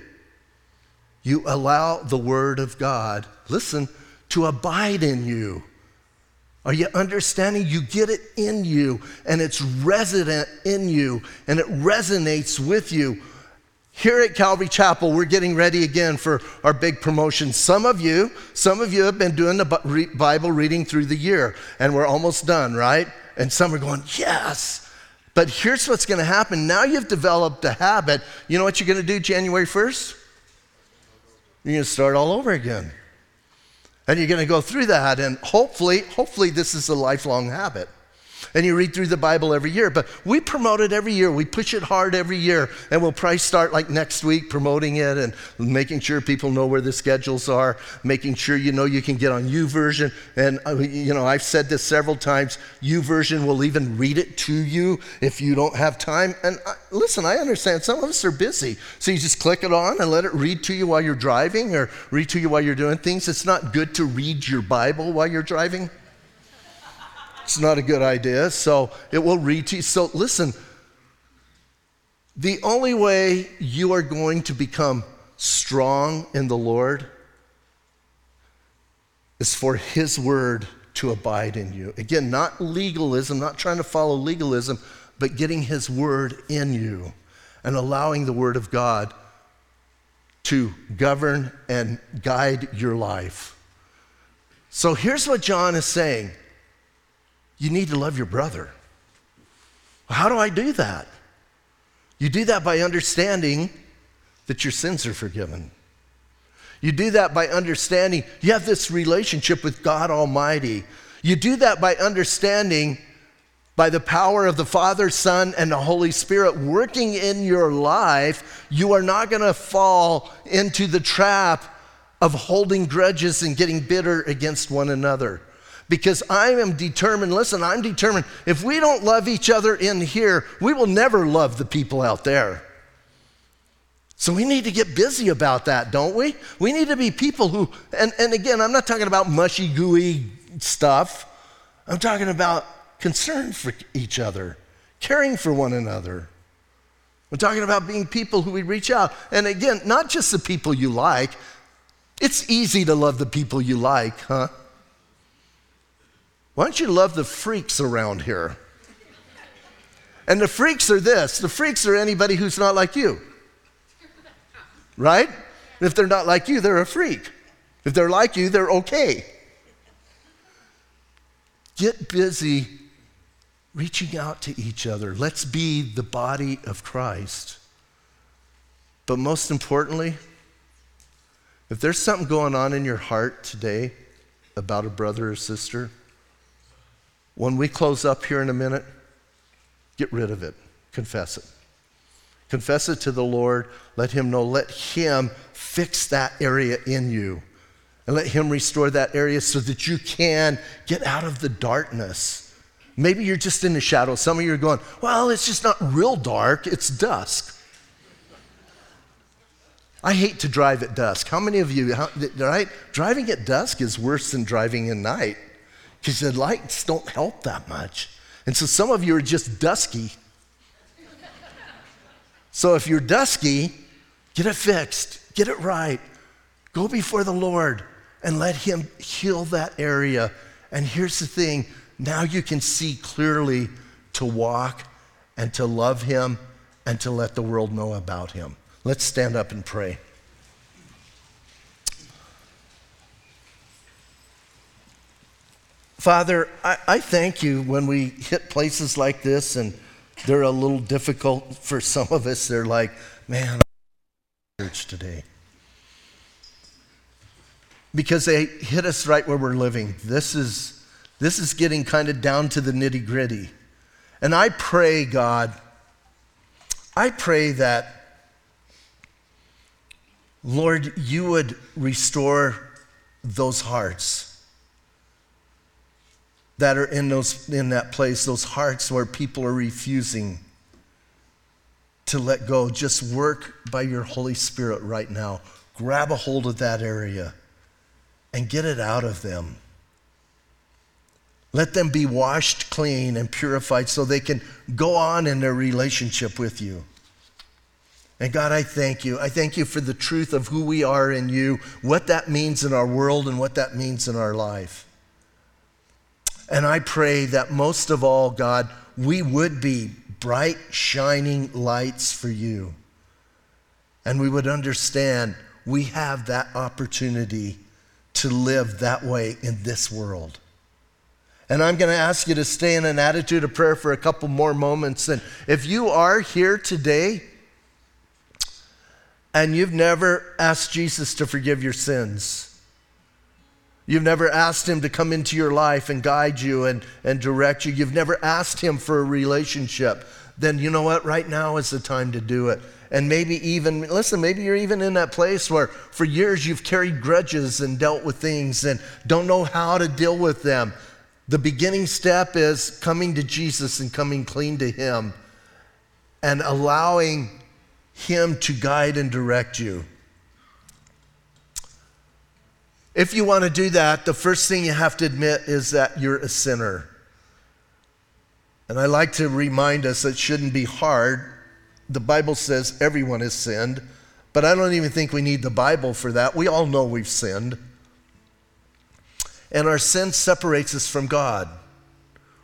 You 1.25 1.43
allow 1.47 1.99
the 1.99 2.19
word 2.19 2.61
of 2.61 2.79
God, 2.79 3.27
listen, 3.49 3.89
to 4.29 4.47
abide 4.47 5.03
in 5.03 5.27
you. 5.27 5.65
Are 6.65 6.73
you 6.73 6.87
understanding? 6.95 7.67
You 7.67 7.83
get 7.83 8.09
it 8.09 8.21
in 8.37 8.65
you, 8.65 9.01
and 9.27 9.41
it's 9.41 9.61
resident 9.61 10.49
in 10.65 10.89
you, 10.89 11.23
and 11.49 11.59
it 11.59 11.67
resonates 11.67 12.61
with 12.61 12.93
you. 12.93 13.21
Here 13.93 14.21
at 14.21 14.35
Calvary 14.35 14.69
Chapel, 14.69 15.13
we're 15.13 15.27
getting 15.27 15.55
ready 15.55 15.85
again 15.85 16.17
for 16.17 16.41
our 16.65 16.73
big 16.73 17.01
promotion. 17.01 17.53
Some 17.53 17.85
of 17.85 18.01
you, 18.01 18.33
some 18.55 18.81
of 18.81 18.93
you 18.93 19.05
have 19.05 19.19
been 19.19 19.37
doing 19.37 19.59
the 19.59 20.11
Bible 20.15 20.51
reading 20.51 20.85
through 20.85 21.07
the 21.07 21.17
year, 21.17 21.55
and 21.79 21.95
we're 21.95 22.07
almost 22.07 22.47
done, 22.47 22.75
right? 22.75 23.07
And 23.37 23.53
some 23.53 23.73
are 23.75 23.79
going, 23.79 24.03
yes. 24.17 24.91
But 25.35 25.51
here's 25.51 25.87
what's 25.89 26.07
going 26.07 26.19
to 26.19 26.25
happen. 26.25 26.67
Now 26.67 26.85
you've 26.85 27.09
developed 27.09 27.65
a 27.65 27.73
habit. 27.73 28.23
You 28.49 28.59
know 28.59 28.65
what 28.65 28.81
you're 28.81 28.87
going 28.87 29.01
to 29.01 29.07
do 29.07 29.21
January 29.21 29.67
1st? 29.67 30.17
You're 31.65 31.75
going 31.75 31.85
to 31.85 31.89
start 31.89 32.17
all 32.17 32.33
over 32.33 32.51
again. 32.51 32.91
And 34.09 34.19
you're 34.19 34.29
going 34.29 34.41
to 34.41 34.47
go 34.47 34.61
through 34.61 34.87
that, 34.87 35.21
and 35.21 35.39
hopefully, 35.39 36.01
hopefully, 36.01 36.51
this 36.51 36.75
is 36.75 36.89
a 36.89 36.95
lifelong 36.95 37.51
habit 37.51 37.89
and 38.55 38.65
you 38.65 38.75
read 38.75 38.95
through 38.95 39.09
the 39.09 39.17
Bible 39.17 39.53
every 39.53 39.71
year. 39.71 39.91
But 39.91 40.09
we 40.25 40.41
promote 40.41 40.81
it 40.81 40.93
every 40.93 41.13
year. 41.13 41.31
We 41.31 41.45
push 41.45 41.75
it 41.75 41.83
hard 41.83 42.15
every 42.15 42.39
year. 42.39 42.71
And 42.91 43.03
we'll 43.03 43.13
probably 43.13 43.39
start 43.39 43.73
like 43.73 43.91
next 43.91 44.25
week 44.25 44.49
promoting 44.49 44.97
it 44.97 45.19
and 45.19 45.35
making 45.59 46.01
sure 46.01 46.21
people 46.21 46.51
know 46.51 46.67
where 46.67 46.81
the 46.81 46.93
schedules 46.93 47.49
are, 47.49 47.77
making 48.05 48.35
sure 48.35 48.57
you 48.57 48.73
know 48.73 48.87
you 48.87 49.03
can 49.03 49.17
get 49.17 49.33
on 49.33 49.45
YouVersion. 49.45 50.13
And, 50.37 50.61
uh, 50.67 50.79
you 50.79 51.13
know, 51.13 51.27
I've 51.27 51.43
said 51.43 51.69
this 51.69 51.83
several 51.83 52.17
times 52.17 52.59
U 52.81 53.03
YouVersion 53.03 53.47
will 53.47 53.65
even 53.65 53.97
read 53.99 54.19
it 54.19 54.37
to 54.39 54.53
you 54.53 55.01
if 55.21 55.41
you 55.41 55.55
don't 55.55 55.77
have 55.77 55.99
time. 55.99 56.35
And 56.43 56.59
uh, 56.67 56.75
listen, 56.91 57.25
I 57.25 57.37
understand 57.37 57.83
some 57.83 57.99
of 57.99 58.05
us 58.05 58.25
are 58.25 58.31
busy. 58.31 58.77
So 58.99 59.11
you 59.11 59.19
just 59.19 59.41
click 59.41 59.65
it 59.65 59.73
on 59.73 60.01
and 60.01 60.11
let 60.11 60.25
it 60.25 60.33
read 60.33 60.63
to 60.65 60.75
you 60.75 60.87
while 60.87 61.01
you're 61.01 61.15
driving 61.15 61.75
or 61.75 61.91
read 62.11 62.29
to 62.31 62.41
you 62.41 62.49
while 62.49 62.61
you're 62.61 62.75
doing 62.75 62.99
things. 62.99 63.29
It's 63.29 63.45
not 63.45 63.73
good 63.73 63.95
to 63.97 64.05
read 64.05 64.47
your 64.47 64.63
Bible 64.63 65.13
while 65.13 65.27
you're 65.27 65.43
driving. 65.43 65.91
It's 67.43 67.59
not 67.59 67.79
a 67.79 67.83
good 67.83 68.03
idea. 68.03 68.51
So 68.51 68.91
it 69.11 69.19
will 69.19 69.39
read 69.39 69.71
you. 69.73 69.83
So 69.83 70.11
listen, 70.15 70.53
The 72.37 72.63
only 72.63 72.95
way 72.95 73.51
you 73.59 73.93
are 73.93 74.03
going 74.03 74.43
to 74.45 74.55
become 74.55 75.05
strong 75.37 76.27
in 76.33 76.49
the 76.49 76.57
Lord 76.57 77.07
is 79.39 79.55
for 79.55 79.77
His 79.77 80.19
word 80.19 80.67
to 80.95 81.11
abide 81.11 81.57
in 81.57 81.73
you. 81.73 81.93
Again, 81.99 82.31
not 82.31 82.61
legalism, 82.61 83.39
not 83.39 83.59
trying 83.59 83.77
to 83.79 83.85
follow 83.85 84.15
legalism, 84.15 84.79
but 85.19 85.37
getting 85.37 85.63
His 85.63 85.91
word 85.91 86.43
in 86.49 86.73
you 86.73 87.13
and 87.65 87.77
allowing 87.77 88.25
the 88.25 88.33
word 88.33 88.57
of 88.57 88.71
God 88.71 89.13
to 90.45 90.73
govern 90.97 91.53
and 91.69 91.99
guide 92.23 92.69
your 92.75 92.97
life. 92.97 93.59
So 94.71 94.95
here's 94.95 95.29
what 95.29 95.43
John 95.43 95.75
is 95.75 95.85
saying 95.85 96.31
you 97.63 97.71
need 97.71 97.87
to 97.91 97.97
love 97.97 98.17
your 98.17 98.27
brother. 98.27 98.71
How 100.11 100.29
do 100.29 100.37
I 100.37 100.49
do 100.49 100.73
that? 100.73 101.07
You 102.19 102.29
do 102.29 102.45
that 102.47 102.65
by 102.65 102.81
understanding 102.81 103.71
that 104.49 104.65
your 104.65 104.73
sins 104.73 105.07
are 105.07 105.15
forgiven. 105.15 105.71
You 106.81 106.91
do 106.91 107.13
that 107.13 107.33
by 107.33 107.47
understanding 107.47 108.25
you 108.41 108.53
have 108.53 108.67
this 108.67 108.91
relationship 108.91 109.63
with 109.63 109.85
God 109.85 110.11
Almighty. 110.11 110.83
You 111.23 111.37
do 111.37 111.55
that 111.57 111.81
by 111.81 111.95
understanding 111.95 112.99
by 113.77 113.91
the 113.91 114.01
power 114.01 114.45
of 114.45 114.57
the 114.57 114.67
Father, 114.67 115.09
Son, 115.09 115.55
and 115.57 115.71
the 115.71 115.79
Holy 115.79 116.11
Spirit 116.11 116.59
working 116.59 117.15
in 117.15 117.45
your 117.45 117.71
life, 117.71 118.67
you 118.71 118.93
are 118.93 119.03
not 119.03 119.31
going 119.31 119.41
to 119.41 119.55
fall 119.55 120.33
into 120.47 120.89
the 120.89 120.99
trap 120.99 121.63
of 122.21 122.35
holding 122.35 122.87
grudges 122.87 123.45
and 123.45 123.57
getting 123.57 123.79
bitter 123.79 124.23
against 124.23 124.69
one 124.69 124.89
another. 124.89 125.41
Because 125.89 126.23
I 126.31 126.51
am 126.53 126.77
determined, 126.77 127.35
listen, 127.35 127.63
I'm 127.63 127.83
determined, 127.83 128.25
if 128.47 128.63
we 128.63 128.81
don't 128.81 129.05
love 129.05 129.29
each 129.29 129.51
other 129.51 129.75
in 129.75 130.01
here, 130.01 130.47
we 130.61 130.73
will 130.73 130.87
never 130.87 131.27
love 131.27 131.59
the 131.59 131.65
people 131.65 132.03
out 132.03 132.25
there. 132.25 132.63
So 134.17 134.33
we 134.33 134.45
need 134.45 134.65
to 134.65 134.71
get 134.71 134.95
busy 134.95 135.29
about 135.29 135.65
that, 135.65 135.91
don't 135.91 136.15
we? 136.15 136.37
We 136.61 136.73
need 136.73 136.89
to 136.89 136.97
be 136.97 137.11
people 137.11 137.49
who, 137.49 137.69
and, 137.97 138.13
and 138.19 138.33
again, 138.33 138.61
I'm 138.61 138.71
not 138.71 138.87
talking 138.87 139.09
about 139.09 139.29
mushy, 139.29 139.67
gooey 139.67 140.27
stuff. 140.59 141.27
I'm 141.89 141.99
talking 141.99 142.29
about 142.29 142.65
concern 143.01 143.53
for 143.53 143.73
each 143.95 144.21
other, 144.21 144.57
caring 145.01 145.37
for 145.37 145.53
one 145.53 145.73
another. 145.73 146.29
We're 147.31 147.39
talking 147.39 147.65
about 147.65 147.87
being 147.87 148.07
people 148.07 148.43
who 148.43 148.53
we 148.53 148.63
reach 148.63 148.91
out. 148.91 149.13
And 149.33 149.47
again, 149.47 149.81
not 149.85 150.09
just 150.09 150.31
the 150.31 150.39
people 150.39 150.73
you 150.73 150.91
like. 150.91 151.31
It's 152.21 152.49
easy 152.49 152.85
to 152.85 152.95
love 152.95 153.19
the 153.19 153.27
people 153.27 153.61
you 153.61 153.77
like, 153.77 154.21
huh? 154.21 154.49
Why 156.55 156.65
don't 156.65 156.79
you 156.79 156.89
love 156.89 157.15
the 157.15 157.25
freaks 157.25 157.81
around 157.81 158.23
here? 158.23 158.57
And 160.27 160.41
the 160.41 160.49
freaks 160.49 160.91
are 160.91 161.01
this 161.01 161.39
the 161.39 161.49
freaks 161.49 161.87
are 161.87 161.97
anybody 161.97 162.37
who's 162.37 162.59
not 162.59 162.75
like 162.75 162.97
you. 162.97 163.21
Right? 164.97 165.29
If 165.81 165.95
they're 165.95 166.07
not 166.07 166.27
like 166.27 166.49
you, 166.49 166.61
they're 166.61 166.81
a 166.81 166.87
freak. 166.87 167.31
If 167.85 167.95
they're 167.95 168.11
like 168.11 168.37
you, 168.37 168.49
they're 168.49 168.71
okay. 168.71 169.25
Get 171.77 172.09
busy 172.09 172.69
reaching 173.75 174.17
out 174.17 174.43
to 174.43 174.61
each 174.61 174.87
other. 174.87 175.15
Let's 175.15 175.45
be 175.45 175.83
the 175.83 176.03
body 176.03 176.61
of 176.65 176.85
Christ. 176.85 177.59
But 179.07 179.19
most 179.19 179.51
importantly, 179.51 180.15
if 181.71 181.81
there's 181.81 181.99
something 181.99 182.29
going 182.29 182.55
on 182.55 182.73
in 182.73 182.85
your 182.85 182.99
heart 182.99 183.43
today 183.43 183.93
about 184.57 184.85
a 184.85 184.91
brother 184.91 185.31
or 185.31 185.37
sister, 185.37 185.91
when 187.43 187.57
we 187.57 187.67
close 187.67 188.05
up 188.05 188.25
here 188.25 188.41
in 188.41 188.49
a 188.51 188.55
minute, 188.55 188.85
get 189.97 190.13
rid 190.13 190.31
of 190.31 190.45
it. 190.45 190.55
Confess 190.93 191.39
it. 191.39 191.45
Confess 192.49 192.89
it 192.89 193.01
to 193.01 193.11
the 193.11 193.25
Lord. 193.25 193.67
Let 193.97 194.13
Him 194.13 194.31
know. 194.31 194.45
Let 194.45 194.71
Him 194.71 195.29
fix 195.53 196.07
that 196.07 196.35
area 196.41 196.79
in 196.87 197.11
you. 197.11 197.43
And 198.07 198.15
let 198.15 198.29
Him 198.29 198.49
restore 198.49 198.91
that 198.91 199.17
area 199.17 199.41
so 199.41 199.59
that 199.59 199.89
you 199.89 199.99
can 199.99 200.57
get 200.87 201.05
out 201.05 201.25
of 201.25 201.41
the 201.41 201.49
darkness 201.49 202.55
Maybe 202.97 203.25
you're 203.25 203.37
just 203.37 203.65
in 203.65 203.73
the 203.73 203.81
shadow. 203.81 204.15
Some 204.15 204.39
of 204.39 204.45
you 204.45 204.53
are 204.53 204.59
going, 204.59 204.79
well, 205.01 205.31
it's 205.31 205.47
just 205.47 205.65
not 205.65 205.77
real 205.81 206.15
dark, 206.15 206.67
it's 206.67 206.89
dusk. 206.89 207.59
I 210.05 210.13
hate 210.13 210.41
to 210.41 210.49
drive 210.49 210.83
at 210.83 210.95
dusk. 210.95 211.29
How 211.29 211.41
many 211.41 211.61
of 211.61 211.73
you, 211.73 211.95
how, 211.95 212.11
right? 212.37 212.69
Driving 212.93 213.31
at 213.31 213.47
dusk 213.47 213.81
is 213.81 213.99
worse 213.99 214.31
than 214.31 214.45
driving 214.45 214.91
at 214.91 214.97
night 214.99 215.39
because 216.03 216.19
the 216.19 216.37
lights 216.37 216.83
don't 216.83 217.09
help 217.09 217.45
that 217.45 217.69
much. 217.69 218.09
And 218.45 218.57
so 218.57 218.67
some 218.67 218.91
of 218.91 219.05
you 219.05 219.15
are 219.15 219.23
just 219.23 219.61
dusky. 219.61 220.11
so 222.51 222.75
if 222.75 222.89
you're 222.89 222.99
dusky, 222.99 223.73
get 224.35 224.47
it 224.47 224.57
fixed, 224.57 225.21
get 225.35 225.47
it 225.47 225.57
right. 225.61 226.01
Go 226.73 226.89
before 226.89 227.23
the 227.23 227.33
Lord 227.33 227.85
and 228.25 228.41
let 228.41 228.57
Him 228.57 228.89
heal 228.99 229.45
that 229.47 229.79
area. 229.79 230.33
And 230.73 230.85
here's 230.85 231.21
the 231.21 231.27
thing 231.29 231.67
now 232.01 232.23
you 232.23 232.43
can 232.43 232.61
see 232.61 232.99
clearly 233.01 233.69
to 234.15 234.25
walk 234.25 234.83
and 235.37 235.55
to 235.55 235.67
love 235.67 236.03
Him 236.03 236.37
and 236.85 237.01
to 237.03 237.13
let 237.13 237.37
the 237.37 237.43
world 237.43 237.73
know 237.73 237.95
about 237.95 238.33
Him. 238.33 238.57
Let's 238.83 239.05
stand 239.05 239.37
up 239.37 239.53
and 239.53 239.65
pray. 239.65 239.99
Father, 246.03 246.49
I, 246.65 246.79
I, 246.89 246.99
thank 246.99 247.45
you 247.45 247.63
when 247.63 247.87
we 247.87 248.07
hit 248.07 248.51
places 248.51 248.99
like 248.99 249.23
this 249.23 249.55
and 249.55 249.73
they're 250.27 250.43
a 250.43 250.51
little 250.51 250.81
difficult 250.81 251.55
for 251.55 251.81
some 251.81 252.09
of 252.11 252.27
us. 252.27 252.49
They're 252.49 252.65
like, 252.65 252.91
man, 253.29 253.61
church 254.61 254.89
today. 254.89 255.23
Because 257.95 258.25
they 258.25 258.47
hit 258.47 258.85
us 258.85 259.07
right 259.07 259.25
where 259.29 259.37
we're 259.37 259.55
living. 259.55 259.95
This 260.05 260.35
is 260.35 260.85
this 261.21 261.39
is 261.39 261.55
getting 261.55 261.85
kind 261.85 262.09
of 262.09 262.21
down 262.21 262.49
to 262.49 262.61
the 262.61 262.73
nitty 262.73 263.07
gritty. 263.07 263.51
And 264.21 264.35
I 264.35 264.49
pray, 264.49 265.05
God, 265.05 265.53
I 266.97 267.11
pray 267.11 267.53
that, 267.53 268.25
Lord, 270.43 270.95
you 270.99 271.31
would 271.31 271.57
restore 271.77 272.57
those 273.23 273.61
hearts 273.61 274.32
that 276.63 276.79
are 276.79 276.85
in, 276.85 277.09
those, 277.09 277.49
in 277.49 277.71
that 277.71 277.91
place, 277.91 278.25
those 278.25 278.45
hearts 278.45 278.89
where 278.89 279.05
people 279.05 279.45
are 279.45 279.53
refusing 279.53 280.39
to 282.07 282.21
let 282.21 282.47
go. 282.47 282.71
Just 282.71 283.03
work 283.03 283.57
by 283.73 283.83
your 283.83 284.05
Holy 284.05 284.35
Spirit 284.35 284.81
right 284.83 285.11
now. 285.11 285.41
Grab 285.75 286.13
a 286.13 286.17
hold 286.17 286.47
of 286.47 286.59
that 286.59 286.81
area 286.81 287.35
and 288.33 288.49
get 288.49 288.65
it 288.65 288.79
out 288.79 289.03
of 289.03 289.23
them. 289.23 289.57
Let 291.53 291.75
them 291.75 291.89
be 291.89 292.07
washed 292.07 292.71
clean 292.71 293.17
and 293.17 293.31
purified 293.31 293.89
so 293.89 294.05
they 294.05 294.21
can 294.21 294.41
go 294.77 294.95
on 294.95 295.27
in 295.27 295.41
their 295.41 295.55
relationship 295.55 296.39
with 296.39 296.63
you. 296.63 296.85
And 298.21 298.33
God, 298.33 298.53
I 298.53 298.63
thank 298.63 299.05
you. 299.05 299.19
I 299.19 299.29
thank 299.29 299.57
you 299.57 299.65
for 299.65 299.81
the 299.81 299.95
truth 299.95 300.33
of 300.33 300.47
who 300.47 300.65
we 300.65 300.85
are 300.85 301.11
in 301.11 301.29
you, 301.29 301.59
what 301.83 302.07
that 302.07 302.29
means 302.29 302.63
in 302.63 302.73
our 302.73 302.87
world, 302.87 303.27
and 303.27 303.37
what 303.37 303.57
that 303.57 303.75
means 303.75 304.07
in 304.07 304.15
our 304.15 304.33
life. 304.33 304.87
And 306.53 306.67
I 306.67 306.81
pray 306.81 307.25
that 307.25 307.51
most 307.51 307.89
of 307.89 308.05
all, 308.05 308.31
God, 308.31 308.69
we 308.99 309.23
would 309.23 309.63
be 309.63 309.91
bright, 310.21 310.59
shining 310.71 311.51
lights 311.55 312.13
for 312.13 312.29
you. 312.29 312.75
And 314.05 314.21
we 314.21 314.29
would 314.29 314.47
understand 314.47 315.35
we 315.65 315.85
have 315.85 316.27
that 316.27 316.55
opportunity 316.55 317.57
to 318.15 318.29
live 318.29 318.81
that 318.81 319.03
way 319.03 319.37
in 319.43 319.63
this 319.63 319.91
world. 319.91 320.39
And 321.49 321.63
I'm 321.63 321.77
going 321.77 321.91
to 321.91 321.97
ask 321.97 322.29
you 322.29 322.35
to 322.35 322.45
stay 322.45 322.77
in 322.77 322.85
an 322.85 322.99
attitude 322.99 323.45
of 323.45 323.55
prayer 323.55 323.75
for 323.75 323.93
a 323.93 323.97
couple 323.97 324.29
more 324.29 324.53
moments. 324.53 325.09
And 325.09 325.23
if 325.49 325.65
you 325.65 325.89
are 325.89 326.21
here 326.21 326.59
today 326.59 327.23
and 329.33 329.57
you've 329.57 329.73
never 329.73 330.35
asked 330.39 330.73
Jesus 330.73 331.15
to 331.15 331.27
forgive 331.27 331.63
your 331.63 331.73
sins, 331.73 332.52
you've 333.87 334.03
never 334.03 334.31
asked 334.31 334.69
Him 334.69 334.81
to 334.83 334.89
come 334.89 335.13
into 335.13 335.37
your 335.37 335.53
life 335.53 335.89
and 335.89 336.03
guide 336.03 336.41
you 336.41 336.65
and, 336.67 336.85
and 337.05 337.21
direct 337.21 337.65
you, 337.65 337.73
you've 337.73 337.95
never 337.95 338.23
asked 338.25 338.61
Him 338.61 338.79
for 338.79 339.01
a 339.01 339.05
relationship, 339.05 340.05
then 340.39 340.59
you 340.59 340.71
know 340.71 340.83
what? 340.83 341.05
Right 341.05 341.29
now 341.29 341.57
is 341.57 341.71
the 341.71 341.81
time 341.81 342.13
to 342.13 342.21
do 342.21 342.49
it. 342.49 342.61
And 342.91 343.09
maybe 343.09 343.37
even, 343.49 343.81
listen, 343.83 344.21
maybe 344.21 344.43
you're 344.43 344.57
even 344.57 344.83
in 344.83 344.95
that 344.95 345.13
place 345.13 345.51
where 345.51 345.69
for 345.69 346.05
years 346.05 346.47
you've 346.47 346.63
carried 346.63 347.01
grudges 347.01 347.61
and 347.61 347.79
dealt 347.79 348.05
with 348.05 348.17
things 348.17 348.65
and 348.65 348.81
don't 349.07 349.27
know 349.27 349.45
how 349.45 349.79
to 349.79 349.89
deal 349.89 350.17
with 350.17 350.43
them. 350.43 350.75
The 351.29 351.39
beginning 351.39 351.87
step 351.87 352.37
is 352.37 352.79
coming 352.81 353.15
to 353.15 353.23
Jesus 353.23 353.81
and 353.81 353.91
coming 353.91 354.27
clean 354.27 354.59
to 354.59 354.71
Him 354.71 355.15
and 356.23 356.43
allowing 356.43 357.41
Him 357.95 358.39
to 358.41 358.53
guide 358.53 358.99
and 358.99 359.11
direct 359.11 359.59
you. 359.59 359.85
If 362.95 363.15
you 363.15 363.25
want 363.25 363.45
to 363.45 363.51
do 363.51 363.71
that, 363.71 364.05
the 364.05 364.15
first 364.15 364.49
thing 364.49 364.65
you 364.65 364.73
have 364.73 364.97
to 364.99 365.07
admit 365.07 365.43
is 365.47 365.71
that 365.71 365.99
you're 365.99 366.19
a 366.19 366.29
sinner. 366.29 366.89
And 368.69 368.79
I 368.79 368.87
like 368.87 369.13
to 369.15 369.29
remind 369.29 369.87
us 369.87 370.05
it 370.05 370.19
shouldn't 370.19 370.53
be 370.53 370.65
hard 370.65 371.33
the 371.93 372.01
Bible 372.01 372.35
says 372.35 372.81
everyone 372.81 373.21
has 373.21 373.35
sinned, 373.35 373.83
but 374.33 374.45
I 374.45 374.55
don't 374.55 374.73
even 374.73 374.91
think 374.91 375.13
we 375.13 375.23
need 375.23 375.43
the 375.43 375.51
Bible 375.51 375.95
for 375.95 376.13
that. 376.13 376.35
We 376.35 376.49
all 376.49 376.67
know 376.67 376.85
we've 376.85 377.09
sinned. 377.09 377.59
And 379.51 379.69
our 379.69 379.79
sin 379.79 380.13
separates 380.13 380.75
us 380.75 380.89
from 380.89 381.07
God. 381.07 381.49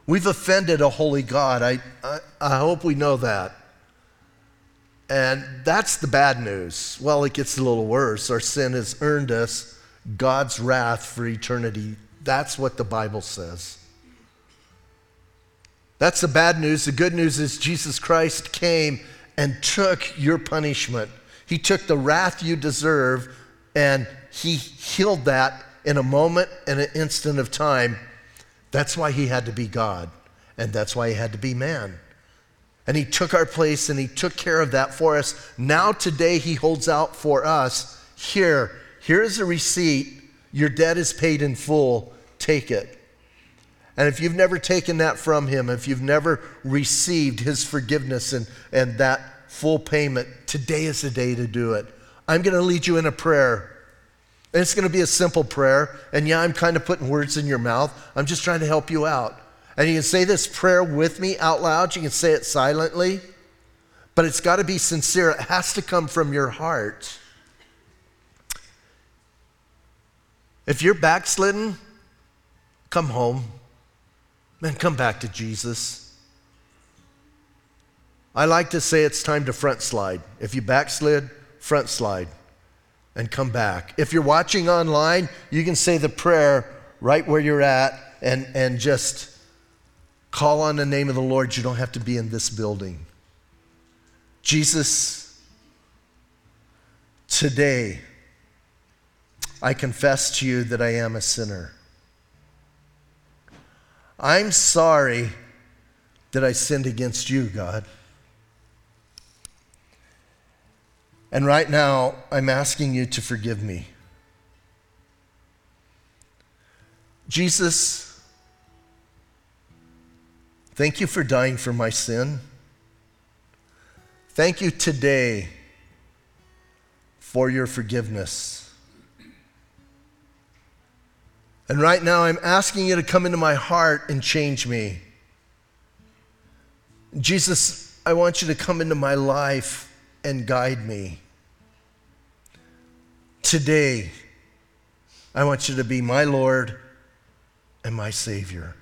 We've 0.06 0.26
offended 0.26 0.80
a 0.80 0.90
holy 0.90 1.22
God. 1.22 1.62
I, 1.62 1.78
I, 2.04 2.18
I 2.40 2.58
hope 2.58 2.84
we 2.84 2.94
know 2.94 3.16
that. 3.16 3.52
And 5.08 5.44
that's 5.64 5.96
the 5.96 6.06
bad 6.06 6.42
news. 6.42 6.98
Well, 7.00 7.24
it 7.24 7.32
gets 7.32 7.56
a 7.56 7.62
little 7.62 7.86
worse. 7.86 8.30
Our 8.30 8.40
sin 8.40 8.74
has 8.74 8.96
earned 9.00 9.30
us 9.30 9.77
God's 10.16 10.58
wrath 10.58 11.04
for 11.04 11.26
eternity. 11.26 11.96
That's 12.22 12.58
what 12.58 12.76
the 12.76 12.84
Bible 12.84 13.20
says. 13.20 13.78
That's 15.98 16.20
the 16.20 16.28
bad 16.28 16.60
news. 16.60 16.84
The 16.84 16.92
good 16.92 17.14
news 17.14 17.38
is 17.38 17.58
Jesus 17.58 17.98
Christ 17.98 18.52
came 18.52 19.00
and 19.36 19.60
took 19.62 20.18
your 20.18 20.38
punishment. 20.38 21.10
He 21.46 21.58
took 21.58 21.86
the 21.86 21.96
wrath 21.96 22.42
you 22.42 22.56
deserve 22.56 23.34
and 23.74 24.06
he 24.30 24.56
healed 24.56 25.24
that 25.24 25.64
in 25.84 25.96
a 25.96 26.02
moment, 26.02 26.48
in 26.66 26.78
an 26.80 26.88
instant 26.94 27.38
of 27.38 27.50
time. 27.50 27.96
That's 28.70 28.96
why 28.96 29.10
he 29.12 29.26
had 29.26 29.46
to 29.46 29.52
be 29.52 29.66
God, 29.66 30.10
and 30.58 30.72
that's 30.72 30.94
why 30.94 31.08
he 31.08 31.14
had 31.14 31.32
to 31.32 31.38
be 31.38 31.54
man. 31.54 31.98
And 32.86 32.96
he 32.96 33.04
took 33.04 33.34
our 33.34 33.46
place 33.46 33.88
and 33.88 33.98
he 33.98 34.06
took 34.06 34.36
care 34.36 34.60
of 34.60 34.72
that 34.72 34.92
for 34.92 35.16
us. 35.16 35.50
Now, 35.56 35.92
today, 35.92 36.38
he 36.38 36.54
holds 36.54 36.88
out 36.88 37.14
for 37.14 37.44
us 37.44 38.02
here, 38.16 38.72
here's 39.08 39.38
a 39.38 39.44
receipt. 39.46 40.20
Your 40.52 40.68
debt 40.68 40.98
is 40.98 41.14
paid 41.14 41.40
in 41.40 41.54
full. 41.54 42.12
Take 42.38 42.70
it. 42.70 42.98
And 43.96 44.06
if 44.06 44.20
you've 44.20 44.34
never 44.34 44.58
taken 44.58 44.98
that 44.98 45.18
from 45.18 45.46
him, 45.46 45.70
if 45.70 45.88
you've 45.88 46.02
never 46.02 46.42
received 46.62 47.40
his 47.40 47.64
forgiveness 47.64 48.34
and, 48.34 48.46
and 48.70 48.98
that 48.98 49.50
full 49.50 49.78
payment, 49.78 50.28
today 50.46 50.84
is 50.84 51.00
the 51.00 51.10
day 51.10 51.34
to 51.34 51.46
do 51.46 51.72
it. 51.72 51.86
I'm 52.28 52.42
going 52.42 52.54
to 52.54 52.60
lead 52.60 52.86
you 52.86 52.98
in 52.98 53.06
a 53.06 53.12
prayer. 53.12 53.74
And 54.52 54.60
it's 54.60 54.74
going 54.74 54.86
to 54.86 54.92
be 54.92 55.00
a 55.00 55.06
simple 55.06 55.42
prayer. 55.42 55.98
And 56.12 56.28
yeah, 56.28 56.42
I'm 56.42 56.52
kind 56.52 56.76
of 56.76 56.84
putting 56.84 57.08
words 57.08 57.38
in 57.38 57.46
your 57.46 57.58
mouth. 57.58 57.90
I'm 58.14 58.26
just 58.26 58.44
trying 58.44 58.60
to 58.60 58.66
help 58.66 58.90
you 58.90 59.06
out. 59.06 59.40
And 59.78 59.88
you 59.88 59.94
can 59.94 60.02
say 60.02 60.24
this 60.24 60.46
prayer 60.46 60.84
with 60.84 61.18
me 61.18 61.38
out 61.38 61.62
loud. 61.62 61.96
You 61.96 62.02
can 62.02 62.10
say 62.10 62.32
it 62.32 62.44
silently, 62.44 63.20
but 64.14 64.26
it's 64.26 64.42
got 64.42 64.56
to 64.56 64.64
be 64.64 64.76
sincere. 64.76 65.30
It 65.30 65.40
has 65.40 65.72
to 65.72 65.82
come 65.82 66.08
from 66.08 66.34
your 66.34 66.50
heart. 66.50 67.17
If 70.68 70.80
you're 70.82 70.94
backslidden, 70.94 71.76
come 72.90 73.06
home. 73.06 73.42
Man, 74.60 74.74
come 74.74 74.94
back 74.94 75.18
to 75.20 75.28
Jesus. 75.28 76.16
I 78.36 78.44
like 78.44 78.70
to 78.70 78.80
say 78.80 79.02
it's 79.02 79.24
time 79.24 79.46
to 79.46 79.52
front 79.52 79.82
slide. 79.82 80.20
If 80.38 80.54
you 80.54 80.62
backslid, 80.62 81.28
front 81.58 81.88
slide 81.88 82.28
and 83.16 83.28
come 83.28 83.50
back. 83.50 83.94
If 83.98 84.12
you're 84.12 84.22
watching 84.22 84.68
online, 84.68 85.28
you 85.50 85.64
can 85.64 85.74
say 85.74 85.98
the 85.98 86.08
prayer 86.08 86.72
right 87.00 87.26
where 87.26 87.40
you're 87.40 87.62
at 87.62 87.98
and, 88.22 88.46
and 88.54 88.78
just 88.78 89.38
Call 90.30 90.60
on 90.60 90.76
the 90.76 90.86
name 90.86 91.08
of 91.08 91.14
the 91.14 91.22
Lord. 91.22 91.56
You 91.56 91.62
don't 91.62 91.76
have 91.76 91.92
to 91.92 92.00
be 92.00 92.16
in 92.16 92.30
this 92.30 92.50
building. 92.50 92.98
Jesus, 94.42 95.40
today, 97.28 98.00
I 99.62 99.74
confess 99.74 100.38
to 100.38 100.46
you 100.46 100.64
that 100.64 100.80
I 100.80 100.94
am 100.94 101.16
a 101.16 101.20
sinner. 101.20 101.72
I'm 104.18 104.52
sorry 104.52 105.30
that 106.32 106.44
I 106.44 106.52
sinned 106.52 106.86
against 106.86 107.30
you, 107.30 107.44
God. 107.44 107.84
And 111.30 111.46
right 111.46 111.68
now, 111.68 112.14
I'm 112.30 112.48
asking 112.48 112.94
you 112.94 113.06
to 113.06 113.20
forgive 113.20 113.62
me. 113.62 113.86
Jesus, 117.28 118.08
Thank 120.78 121.00
you 121.00 121.08
for 121.08 121.24
dying 121.24 121.56
for 121.56 121.72
my 121.72 121.90
sin. 121.90 122.38
Thank 124.28 124.60
you 124.60 124.70
today 124.70 125.48
for 127.18 127.50
your 127.50 127.66
forgiveness. 127.66 128.67
And 131.68 131.80
right 131.80 132.02
now, 132.02 132.24
I'm 132.24 132.38
asking 132.42 132.86
you 132.86 132.96
to 132.96 133.02
come 133.02 133.26
into 133.26 133.36
my 133.36 133.54
heart 133.54 134.08
and 134.08 134.22
change 134.22 134.66
me. 134.66 135.00
Jesus, 137.20 138.00
I 138.06 138.14
want 138.14 138.40
you 138.40 138.48
to 138.48 138.54
come 138.54 138.80
into 138.80 138.94
my 138.94 139.14
life 139.14 139.94
and 140.24 140.46
guide 140.46 140.86
me. 140.86 141.18
Today, 143.42 144.10
I 145.34 145.44
want 145.44 145.68
you 145.68 145.76
to 145.76 145.84
be 145.84 146.00
my 146.00 146.24
Lord 146.24 146.78
and 147.84 147.94
my 147.94 148.10
Savior. 148.10 148.74